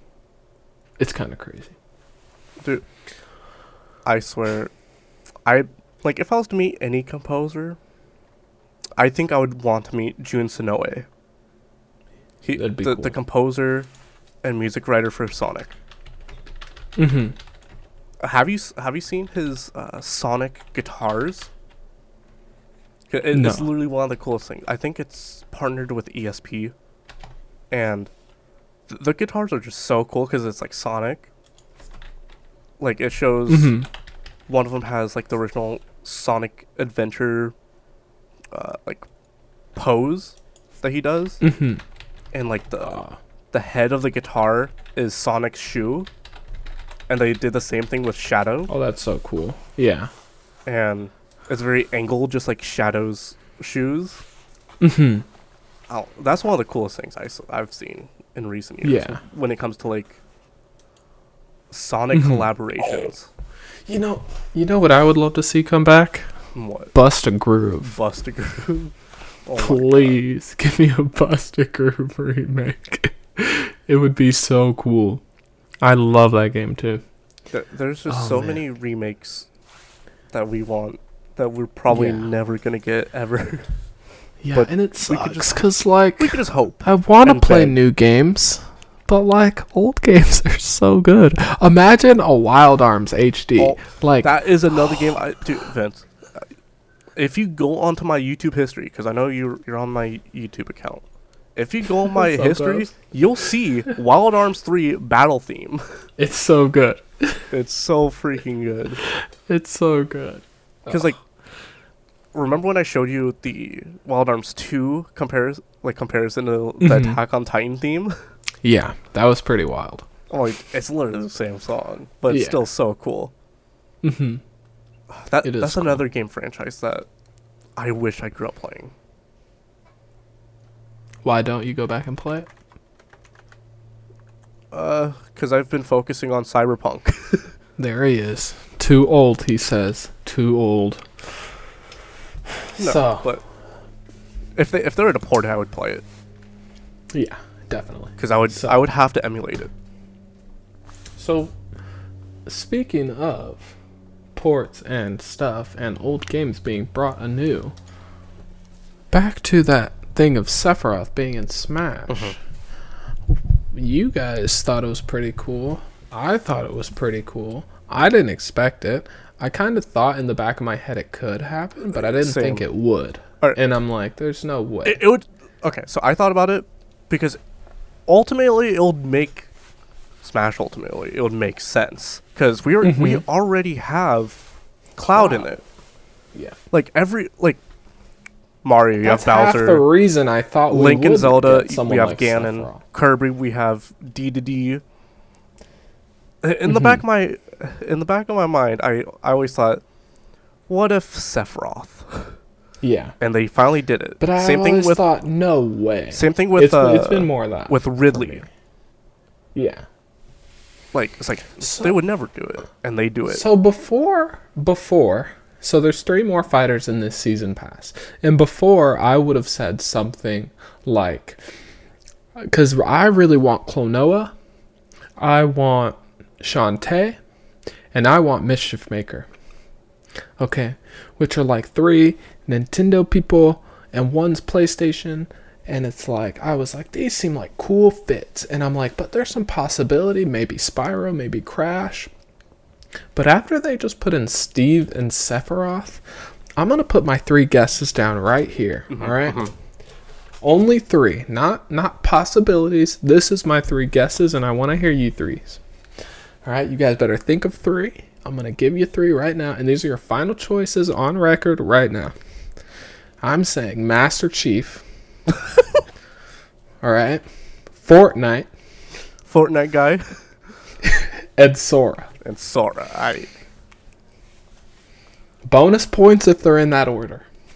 [1.00, 1.72] It's kind of crazy.
[2.64, 2.84] dude.
[4.06, 4.70] I swear,
[5.46, 5.64] I
[6.04, 7.78] like if I was to meet any composer,
[8.98, 11.06] I think I would want to meet Jun Senoue.
[12.42, 13.04] He, That'd be the, cool.
[13.04, 13.86] the composer
[14.44, 15.68] and music writer for Sonic.
[16.94, 17.34] Mhm.
[18.24, 21.50] Have you have you seen his uh, Sonic guitars?
[23.14, 23.66] It- It's No.
[23.66, 24.64] literally one of the coolest things.
[24.68, 26.72] I think it's partnered with ESP,
[27.72, 28.10] and
[28.88, 31.30] th- the guitars are just so cool because it's like Sonic.
[32.80, 33.86] Like it shows Mhm.
[34.48, 37.54] one of them has like the original Sonic Adventure,
[38.52, 39.06] uh, like
[39.76, 40.36] pose
[40.82, 41.80] that he does, Mhm.
[42.34, 43.18] and like the
[43.52, 46.06] the head of the guitar is Sonic's shoe,
[47.10, 49.56] and they did the same thing with Shadow, Oh, that's so cool.
[49.76, 50.08] Yeah.
[50.66, 51.10] and
[51.52, 54.18] it's very angled, just like Shadow's shoes.
[54.80, 55.24] Mhm.
[55.92, 59.06] oh, that's one of the coolest things I, have seen in recent years.
[59.08, 59.20] Yeah.
[59.36, 60.16] When it comes to like
[61.70, 62.24] Sonic Mhm.
[62.38, 63.28] collaborations.
[63.88, 64.24] You know,
[64.54, 66.22] you know what I would love to see come back?
[66.54, 66.94] What?
[66.94, 67.96] Bust a Groove.
[67.98, 68.92] Bust a Groove.
[69.48, 69.56] Oh.
[69.58, 73.12] Please give me a Bust a Groove remake.
[73.88, 75.20] it would be so cool.
[75.82, 77.02] I love that game too.
[77.52, 78.48] There- There's just Oh, so man.
[78.50, 79.48] many remakes
[80.32, 81.00] that we want
[81.42, 82.16] that we're probably Yeah.
[82.38, 83.60] never gonna get ever.
[84.44, 86.82] Yeah, But and it sucks because like we could just hope.
[86.88, 87.70] I want to play beg.
[87.76, 88.60] new games,
[89.06, 91.34] but like old games are so good.
[91.62, 93.60] Imagine a Wild Arms HD.
[93.62, 95.14] Oh, like That is another game.
[95.18, 96.06] I dude, Vince.
[96.36, 96.40] uh,
[97.16, 100.70] If you go onto my YouTube history, because I know you're you're on my YouTube
[100.72, 101.04] account.
[101.56, 105.80] If you go on my history, you'll see Wild Arms 3 battle theme.
[106.18, 107.00] it's so good.
[107.52, 108.98] It's so freaking good.
[109.48, 110.42] It's so good.
[110.84, 111.16] Because like,
[112.34, 117.12] remember when I showed you the Wild Arms 2 compares like comparison to the Mhm.
[117.12, 118.14] Attack on Titan theme?
[118.62, 120.04] Yeah, that was pretty wild.
[120.32, 123.34] Oh, like, it's literally the same song, but it's still so cool.
[124.02, 124.36] hmm
[125.30, 125.84] That It is that's cool.
[125.84, 127.06] another game franchise that
[127.76, 128.92] I wish I grew up playing.
[131.24, 132.48] Why don't you go back and play it?
[134.72, 137.14] Uh, because I've been focusing on Cyberpunk.
[137.80, 138.54] There he is.
[138.78, 140.10] Too old, he says.
[140.24, 141.02] Too old.
[142.86, 143.44] No, so but
[144.58, 146.04] if they if they were to port I would play it
[147.14, 147.36] yeah,
[147.70, 148.12] definitely.
[148.16, 149.70] because I would So- I would have to emulate it.
[151.18, 151.50] So,
[152.48, 153.76] speaking of
[154.36, 157.74] ports and stuff and old games being brought anew,
[159.12, 162.08] back to that thing of Sephiroth being in Smash.
[162.08, 163.78] Mm-hmm.
[163.78, 165.82] You guys thought it was pretty cool.
[166.12, 167.66] I thought it was pretty cool.
[167.90, 169.08] I didn't expect it.
[169.42, 172.12] I kind of thought in the back of my head it could happen, but I
[172.12, 173.20] didn't think it would.
[173.42, 173.58] Alright.
[173.58, 174.86] And I'm like, there's no way.
[174.86, 175.00] it.
[175.02, 175.26] It would
[175.64, 175.84] okay.
[175.88, 176.64] So I thought about it
[177.10, 177.38] because
[178.08, 179.48] ultimately it would make
[180.22, 180.60] Smash.
[180.60, 184.60] Ultimately, it would make sense because we are we already have
[184.96, 185.64] Cloud in it.
[186.36, 186.54] yeah.
[186.72, 187.58] Like every like
[188.64, 189.66] Mario, you That's have half Bowser.
[189.66, 193.92] the reason I thought we Link and Zelda, we have like Ganon, Kirby, we have
[194.04, 194.82] Dedede.
[196.44, 196.84] In the Mhm.
[196.84, 197.38] back of my,
[197.88, 199.82] in the back of my mind, I I always thought,
[200.68, 202.34] what if Sephiroth?
[202.82, 203.12] Yeah.
[203.22, 204.18] And they finally did it.
[204.20, 206.10] But I same thing always with thought, no way.
[206.12, 208.42] same thing with it's, uh, it's been more of that with Ridley.
[209.54, 209.86] Yeah.
[210.94, 213.36] Like it's like So- they would never do it, and they do it.
[213.36, 217.94] So before, before, so there's three more fighters in this season pass,
[218.24, 220.50] and before I would have said something
[220.86, 221.38] like,
[222.36, 224.32] because I really want Klonoa,
[225.18, 225.96] I want
[226.42, 227.18] Shantae,
[227.94, 229.28] and I want Mischief Maker.
[230.40, 230.76] Okay,
[231.18, 232.18] which are like three
[232.48, 233.64] Nintendo people,
[233.94, 235.28] and one's PlayStation.
[235.68, 239.12] And it's like I was like these seem like cool fits, and I'm like, but
[239.12, 242.10] there's some possibility, maybe Spyro, maybe Crash.
[243.16, 246.02] But after they just put in Steve and Sephiroth,
[246.58, 248.86] I'm gonna put my three guesses down right here.
[248.90, 249.54] Mm-hmm, all right, mm-hmm.
[250.42, 252.98] only three, not not possibilities.
[252.98, 255.60] This is my three guesses, and I want to hear you threes.
[256.46, 257.94] All right, you guys better think of three.
[258.26, 261.60] I'm gonna give you three right now, and these are your final choices on record
[261.60, 262.14] right now.
[263.22, 264.84] I'm saying Master Chief.
[266.82, 267.22] all right,
[267.72, 268.48] Fortnite
[269.32, 270.00] Fortnite guy
[271.38, 272.10] and Sora.
[272.26, 272.90] and Sora.
[272.94, 273.28] I
[275.46, 277.26] Bonus points if they're in that order.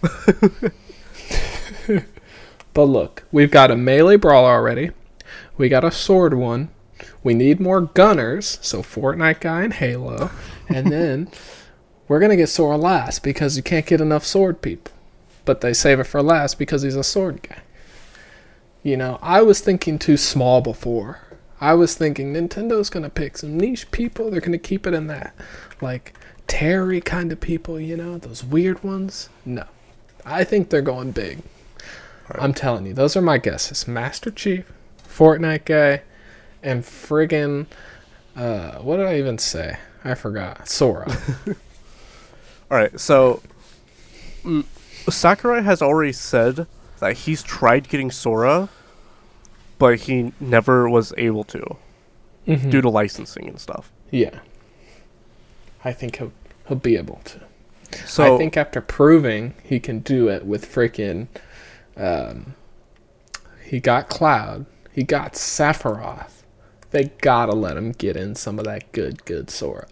[2.72, 4.90] but look, we've got a melee brawler already.
[5.56, 6.70] We got a sword one.
[7.26, 10.30] We need more gunners, so Fortnite guy and Halo.
[10.68, 11.28] And then
[12.06, 14.92] we're gonna get Sora last because you can't get enough sword people.
[15.44, 17.62] But they save it for last because he's a sword guy.
[18.84, 21.18] You know, I was thinking too small before.
[21.60, 24.30] I was thinking Nintendo's gonna pick some niche people.
[24.30, 25.34] They're gonna keep it in that,
[25.80, 26.14] like
[26.46, 27.80] Terry kind of people.
[27.80, 29.30] You know, those weird ones.
[29.44, 29.64] No,
[30.24, 31.40] I think they're going big.
[32.30, 33.88] I'm telling you, those are my guesses.
[33.88, 34.72] Master Chief,
[35.08, 36.02] Fortnite guy,
[36.66, 37.66] and friggin'
[38.36, 39.78] uh, what did I even say?
[40.04, 40.68] I forgot.
[40.68, 41.06] Sora.
[42.70, 42.98] all right.
[43.00, 43.40] So
[44.44, 44.64] mm,
[45.08, 46.66] Sakurai has already said
[47.00, 48.68] that he's tried getting Sora,
[49.78, 51.76] but he never was able to
[52.46, 52.70] Mhm.
[52.70, 53.90] due to licensing and stuff.
[54.10, 54.38] Yeah.
[55.84, 56.32] I think he'll
[56.68, 57.40] he'll be able to.
[58.06, 61.28] So I think after proving he can do it with freaking,
[61.96, 62.54] um,
[63.64, 66.35] he got Cloud, he got Sephiroth.
[66.96, 69.86] They gotta let him get in some of that good, good Sora.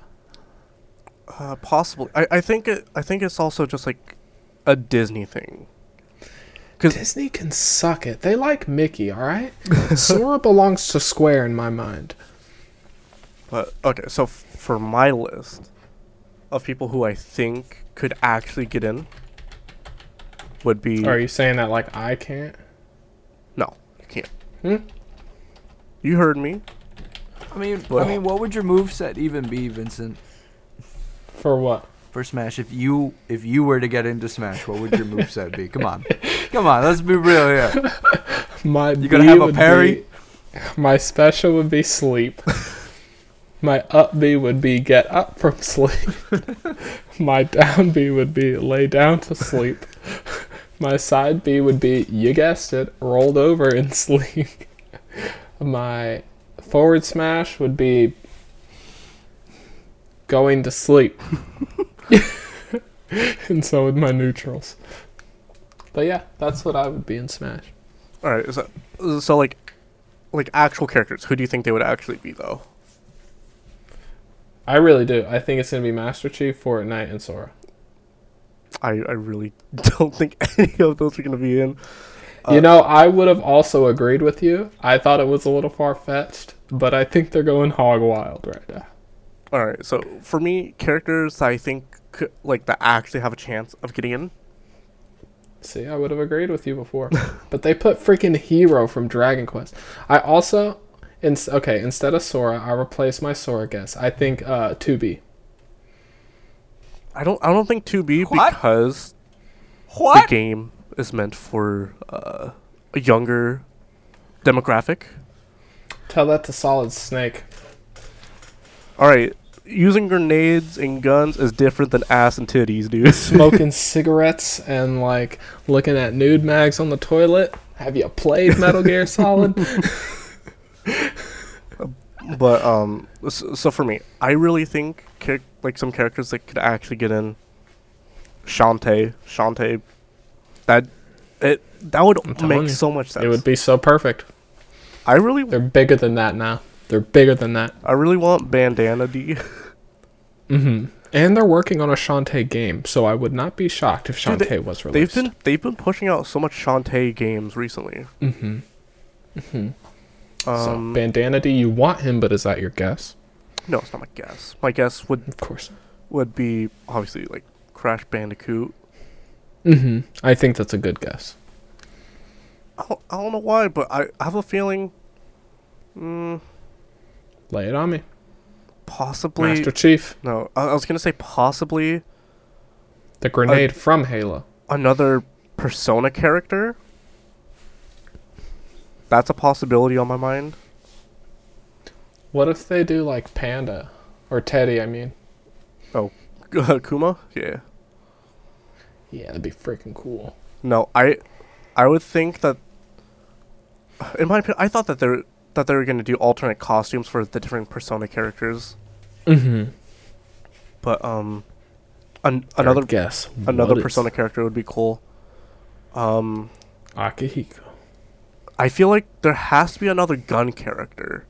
[1.29, 2.09] Uh, possibly.
[2.15, 2.89] I, I think it.
[2.95, 4.17] I think it's also just like
[4.65, 5.67] a Disney thing.
[6.79, 8.23] Cause Disney can suck it.
[8.23, 9.53] They like Mickey, all right?
[9.95, 12.15] Sora belongs to Square in my mind.
[13.51, 15.71] But okay, so f- for my list
[16.51, 19.07] of people who I think could actually get in
[20.65, 22.57] would be Are you saying that like I can't?
[23.59, 24.31] no, you can't.
[24.63, 24.77] Hmm?
[26.01, 26.63] You heard me.
[27.55, 30.17] I mean, I mean, what would your move set even be, Vincent,
[31.29, 31.87] For what?
[32.11, 32.59] for Smash?
[32.59, 35.69] If you if you were to get into Smash, what would your move set be?
[35.69, 36.05] Come on,
[36.51, 37.93] come on, let's be real here.
[38.65, 39.95] My You gonna have a parry?
[39.95, 40.05] be-
[40.77, 42.41] my special would be sleep.
[43.61, 46.11] my up B would be get up from sleep.
[47.19, 49.85] my down B would be lay down to sleep.
[50.79, 54.49] My side B would be you guessed it, rolled over in sleep.
[55.61, 56.23] my
[56.65, 58.15] forward smash would be
[60.27, 61.21] going to sleep.
[63.49, 64.77] and so would my neutrals.
[65.93, 67.65] But yeah, that's what I would be in Smash.
[68.23, 68.69] All right, so
[69.21, 69.57] so like
[70.33, 71.25] like actual characters.
[71.25, 72.62] Who do you think they would actually be though?
[74.67, 75.25] I really do.
[75.29, 77.53] I think it's gonna be Master Chief, Fortnite, and Sora.
[78.83, 81.77] I I really don't think any of those are gonna be in.
[82.47, 84.70] You Uh, know, I would have also agreed with you.
[84.80, 88.47] I thought it was a little far fetched, but I think they're going hog wild
[88.47, 88.86] right now.
[89.53, 93.74] All right, so for me, characters I think could, like that actually have a chance
[93.82, 94.30] of getting in.
[95.61, 97.16] See, I would have agreed with you before,
[97.51, 99.74] but they put freaking Hero from Dragon Quest.
[100.09, 100.78] I also,
[101.22, 103.97] in, okay, instead of Sora, I replace my Sora guess.
[103.97, 105.20] I think uh, 2B.
[107.14, 108.59] I don't I don't think 2B What?
[108.61, 109.14] because
[110.12, 110.22] the What?
[110.22, 112.51] game is meant for uh,
[112.92, 113.62] a younger
[114.45, 115.05] demographic.
[116.09, 117.45] Tell that to Solid Snake.
[118.99, 119.34] All right,
[119.64, 123.14] using grenades and guns is different than ass and titties, dude.
[123.14, 127.55] Smoking cigarettes and like looking at nude mags on the toilet.
[127.76, 129.55] Have you played Metal Gear Solid?
[132.38, 136.59] but um, so, so for me, I really think char- like some characters that could
[136.59, 137.36] actually get in.
[138.47, 139.80] Shantae, Shantae,
[140.67, 140.87] that
[141.41, 143.25] it that would make you, so much sense.
[143.25, 144.25] it would be so perfect.
[145.07, 146.61] I really, They're bigger than that now.
[146.89, 147.75] They're bigger than that.
[147.85, 149.37] I really want Bandana Dee.
[150.49, 150.87] mm-hmm.
[151.12, 154.39] And they're working on a Shantae game, so I would not be shocked if Dude,
[154.41, 155.15] Shantae they- was They've released.
[155.15, 158.07] been they've been pushing out so much Shantae games recently.
[158.21, 158.59] Mm-hmm.
[159.39, 159.69] Mm-hmm.
[160.45, 163.17] so Um, Bandana Dee, you want him, but is that your guess?
[163.67, 164.55] no, it's not my guess.
[164.62, 165.71] My guess would Of course.
[166.11, 168.75] would be obviously like Crash Bandicoot.
[169.65, 170.01] Mm-hmm.
[170.23, 171.37] I think that's a good guess.
[172.79, 174.93] I don't, I don't know why, but I, I have a feeling.
[175.97, 176.41] Mm,
[177.51, 178.03] Lay it on me,
[178.85, 179.49] possibly.
[179.51, 182.03] Master Chief, No, I, I was gonna say possibly
[183.21, 184.45] the grenade from Halo.
[184.69, 185.23] another
[185.57, 186.77] Persona character.
[189.09, 190.55] That's a possibility on my mind.
[192.33, 193.91] What if they do like Panda
[194.31, 194.81] or Teddie?
[194.81, 195.12] I mean,
[195.95, 196.11] Oh.
[196.81, 197.61] Kuma, yeah.
[199.15, 200.37] Yeah, that'd be freaking cool.
[200.62, 201.19] No, I,
[201.77, 202.57] I would think that.
[204.19, 205.23] In my opinion, I thought that they're
[205.55, 208.77] that they were gonna do alternate costumes for the different Persona characters,
[209.27, 209.71] Mm-hmm.
[210.83, 211.45] but um,
[212.25, 213.29] an, another guess.
[213.47, 215.01] another What is Persona character would be cool.
[215.95, 216.51] Um,
[216.97, 217.61] Akihiko.
[218.59, 221.25] I feel like there has to be another gun character.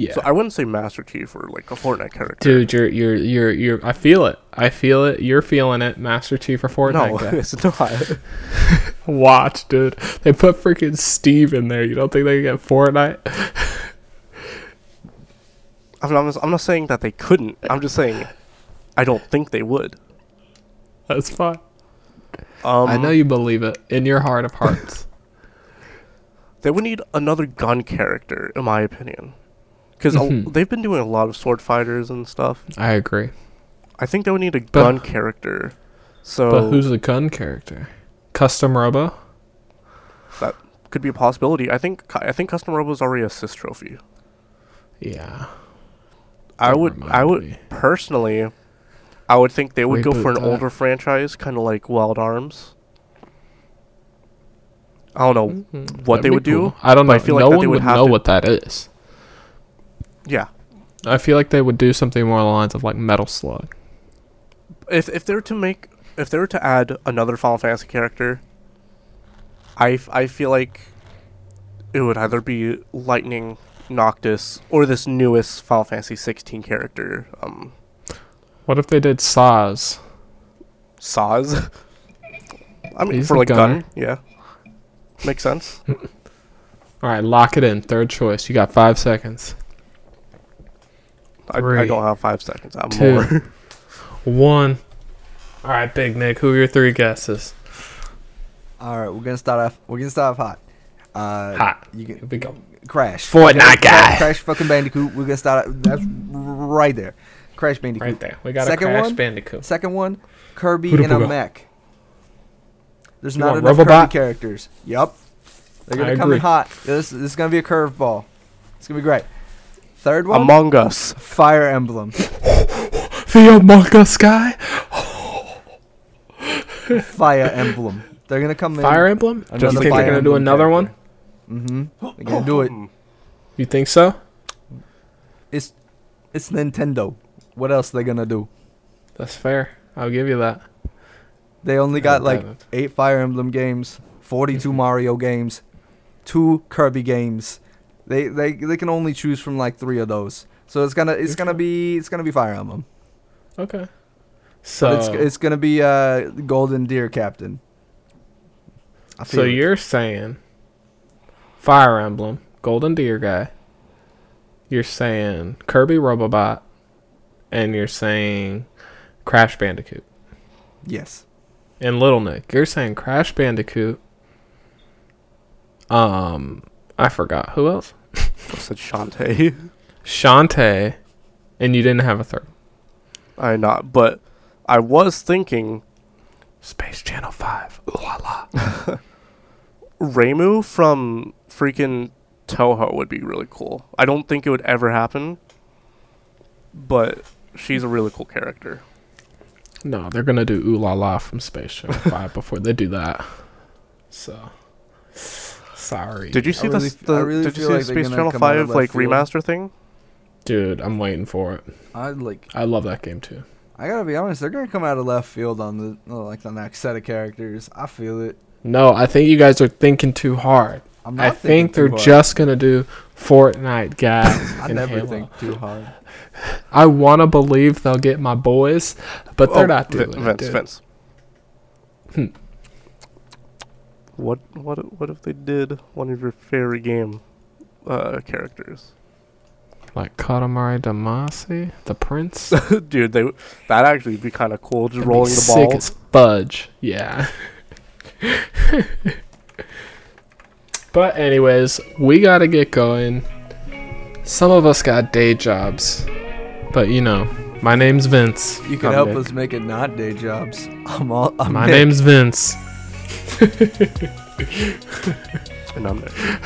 [0.00, 0.14] Yeah.
[0.14, 2.36] So I wouldn't say Master Chief or like a Fortnite character.
[2.40, 3.86] Dude, you're you're you're you're.
[3.86, 4.38] I feel it.
[4.52, 5.20] I feel it.
[5.20, 7.30] You're feeling it, Master Chief or Fortnite no, guy.
[7.36, 8.18] it's not.
[9.06, 9.96] Watch, dude.
[10.22, 11.84] They put freaking Steve in there.
[11.84, 13.18] You don't think they can get Fortnite?
[16.02, 17.58] I'm not, I'm not saying that they couldn't.
[17.68, 18.26] I'm just saying
[18.96, 19.96] I don't think they would.
[21.08, 21.58] That's fine.
[22.64, 25.06] Um, I know you believe it in your heart of hearts.
[26.62, 29.34] They would need another gun character, in my opinion,
[30.00, 30.52] because Mhm.
[30.54, 32.64] they've been doing a lot of sword fighters and stuff.
[32.78, 33.30] I agree.
[33.98, 35.72] I think they would need a But- gun character.
[36.22, 37.88] So But who's the gun character?
[38.32, 39.12] Custom Robo?
[40.40, 40.54] that
[40.90, 41.70] could be a possibility.
[41.70, 43.98] I think I think Custom Robo is already a assist trophy.
[45.00, 45.46] Yeah.
[46.58, 47.58] I Don't would I would me.
[47.68, 48.50] personally,
[49.28, 50.44] I would think they would go for an that.
[50.44, 52.74] older franchise, kind of like Wild Arms.
[55.16, 55.34] I don't
[55.72, 55.78] know.
[55.80, 56.06] Mhm.
[56.06, 56.72] what they That'd be would do.
[56.82, 57.12] I don't know.
[57.14, 58.88] I feel like no one they would would have know to- what that is.
[60.26, 60.48] Yeah,
[61.06, 63.74] I feel like they would do something more along the lines of like Metal Slug.
[64.90, 68.40] if if they were to make if they were to add another Final Fantasy character,
[69.76, 70.80] I, f- I feel like
[71.94, 73.56] it would either be Lightning,
[73.88, 77.72] Noctis, or this newest Final Fantasy 16 character, um,
[78.66, 79.98] What if they did Sazh?
[80.98, 81.70] Sazh.
[82.96, 83.80] I mean, He's for like gunner.
[83.80, 84.18] gun, yeah.
[85.24, 85.80] Makes sense.
[85.88, 87.80] All right, lock it in.
[87.80, 88.48] Third choice.
[88.48, 89.54] You got five seconds.
[91.54, 92.76] I, I don't have five seconds.
[92.76, 93.12] I have two.
[93.14, 93.52] more.
[94.24, 94.78] One.
[95.64, 96.38] All right, Big Nick.
[96.38, 97.54] Who are your three guesses?
[98.80, 99.78] All right, we're gonna start off.
[99.86, 100.58] We're gonna start off hot.
[101.14, 101.88] Uh, Hot.
[101.92, 102.54] You Here can we go.
[102.86, 103.30] crash.
[103.30, 104.16] Fortnite Crash- guy.
[104.16, 105.14] Crash fucking Bandicoot.
[105.14, 105.66] We're gonna start.
[105.66, 107.14] Out, that's right there.
[107.56, 108.08] Crash Bandicoot.
[108.08, 108.38] Right there.
[108.42, 109.14] We got Second a Crash one?
[109.16, 109.64] Bandicoot.
[109.64, 110.18] Second one,
[110.54, 111.66] Kirby and in a to mech.
[113.20, 113.86] There's You not enough Robobot?
[114.04, 114.68] Kirby characters.
[114.86, 115.12] Yep.
[115.86, 116.70] They're gonna I come in hot.
[116.84, 118.24] This, this is gonna be a curveball.
[118.78, 119.24] It's gonna be great.
[120.00, 121.12] Third one, Among Us.
[121.12, 122.12] Fire Emblem.
[123.32, 124.52] The Among Us guy.
[127.02, 128.02] Fire Emblem.
[128.26, 128.80] They're gonna come in.
[128.82, 129.44] Fire Emblem.
[129.50, 130.90] Another you think Fire they're gonna do Emblem another one?
[131.48, 131.84] Mm-hmm.
[132.16, 132.72] They're gonna do it.
[133.56, 134.14] You think so?
[135.52, 135.74] It's
[136.32, 137.14] it's Nintendo.
[137.54, 138.48] What else they gonna do?
[139.16, 139.76] That's fair.
[139.94, 140.62] I'll give you that.
[141.62, 145.62] They only got like eight Fire Emblem games, 42 Mario games,
[146.24, 147.60] two Kirby games.
[148.10, 150.48] They they they can only choose from like three of those.
[150.66, 152.84] So it's gonna it's gonna be it's gonna be Fire Emblem.
[153.56, 153.86] Okay.
[153.86, 153.88] But
[154.62, 157.60] So it's it's gonna be uh Golden Deer Captain.
[159.24, 159.50] So it.
[159.50, 160.38] you're saying
[161.56, 163.52] Fire Emblem, Golden Deer guy.
[164.68, 166.62] You're saying Kirby Robobot,
[167.52, 168.66] and you're saying
[169.24, 170.02] Crash Bandicoot.
[170.84, 171.26] yes.
[171.80, 174.00] And Little Nick, you're saying Crash Bandicoot.
[175.88, 176.64] Um,
[176.98, 177.94] I forgot who else.
[178.52, 179.70] I said Shantae.
[180.04, 180.96] Shantae,
[181.58, 182.46] and you didn't have a third.
[183.38, 184.20] I not, but
[184.66, 185.82] I was thinking
[186.60, 187.80] Space Channel Five.
[187.88, 188.98] Ooh la la.
[190.00, 192.10] Reimu from freaking
[192.46, 193.86] Touhou would be really cool.
[193.98, 195.38] I don't think it would ever happen,
[196.72, 197.24] but
[197.54, 198.80] she's a really cool character.
[199.84, 203.24] No, they're gonna do Ulala from Space Channel Five before they do that.
[204.12, 204.50] So,
[205.90, 208.08] sorry, Did you see I really- the, the really Did you see like the Space
[208.08, 209.04] Channel come out of Five like field.
[209.12, 209.70] remaster thing?
[210.44, 210.80] dude?
[210.80, 211.64] I'm waiting for it.
[211.94, 213.42] I like I love that game too.
[213.76, 216.40] I gotta be honest, they're gonna come out of left field on the uh, like
[216.42, 217.68] the next set of characters.
[217.74, 218.36] I feel it.
[218.64, 220.82] No, I think you guys are thinking too hard.
[221.04, 222.02] I'm not I thinking think they're too hard.
[222.04, 222.84] just gonna do
[223.16, 224.52] Fortnite guys.
[224.60, 225.06] I and never Halo.
[225.06, 225.86] think too hard.
[226.70, 228.96] I want to believe they'll get my boys,
[229.36, 230.20] but they're Oh, not Vi- doing it.
[230.20, 230.52] Vince, dude.
[230.52, 230.82] Vince.
[232.14, 232.26] Hmm.
[234.20, 237.20] What what what if they did one of your fairy game
[237.86, 238.92] uh, characters?
[239.94, 242.50] Like Katamari Damacy, the prince.
[242.88, 243.24] Dude, they
[243.68, 244.88] that actually be kind of cool.
[244.88, 245.76] Just That'd be rolling the sick ball.
[245.76, 246.68] as fudge.
[246.80, 247.26] Yeah.
[250.92, 253.22] but anyways, we gotta get going.
[254.24, 256.06] Some of us got day jobs,
[256.72, 257.24] but you know,
[257.62, 258.60] my name's Vince.
[258.68, 259.16] You can I'm help Nick.
[259.18, 260.68] us make it not day jobs.
[260.86, 261.34] I'm all.
[261.40, 261.74] I'm My Nick.
[261.74, 262.54] name's Vince,
[265.76, 266.40] And I'm there.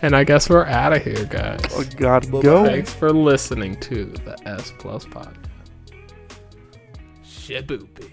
[0.00, 1.60] and I guess we're out of here, guys.
[1.72, 2.42] Oh God, Bye-bye.
[2.42, 2.64] go.
[2.64, 5.36] Thanks for listening to the S Plus Podcast.
[7.22, 8.10] Shaboopy.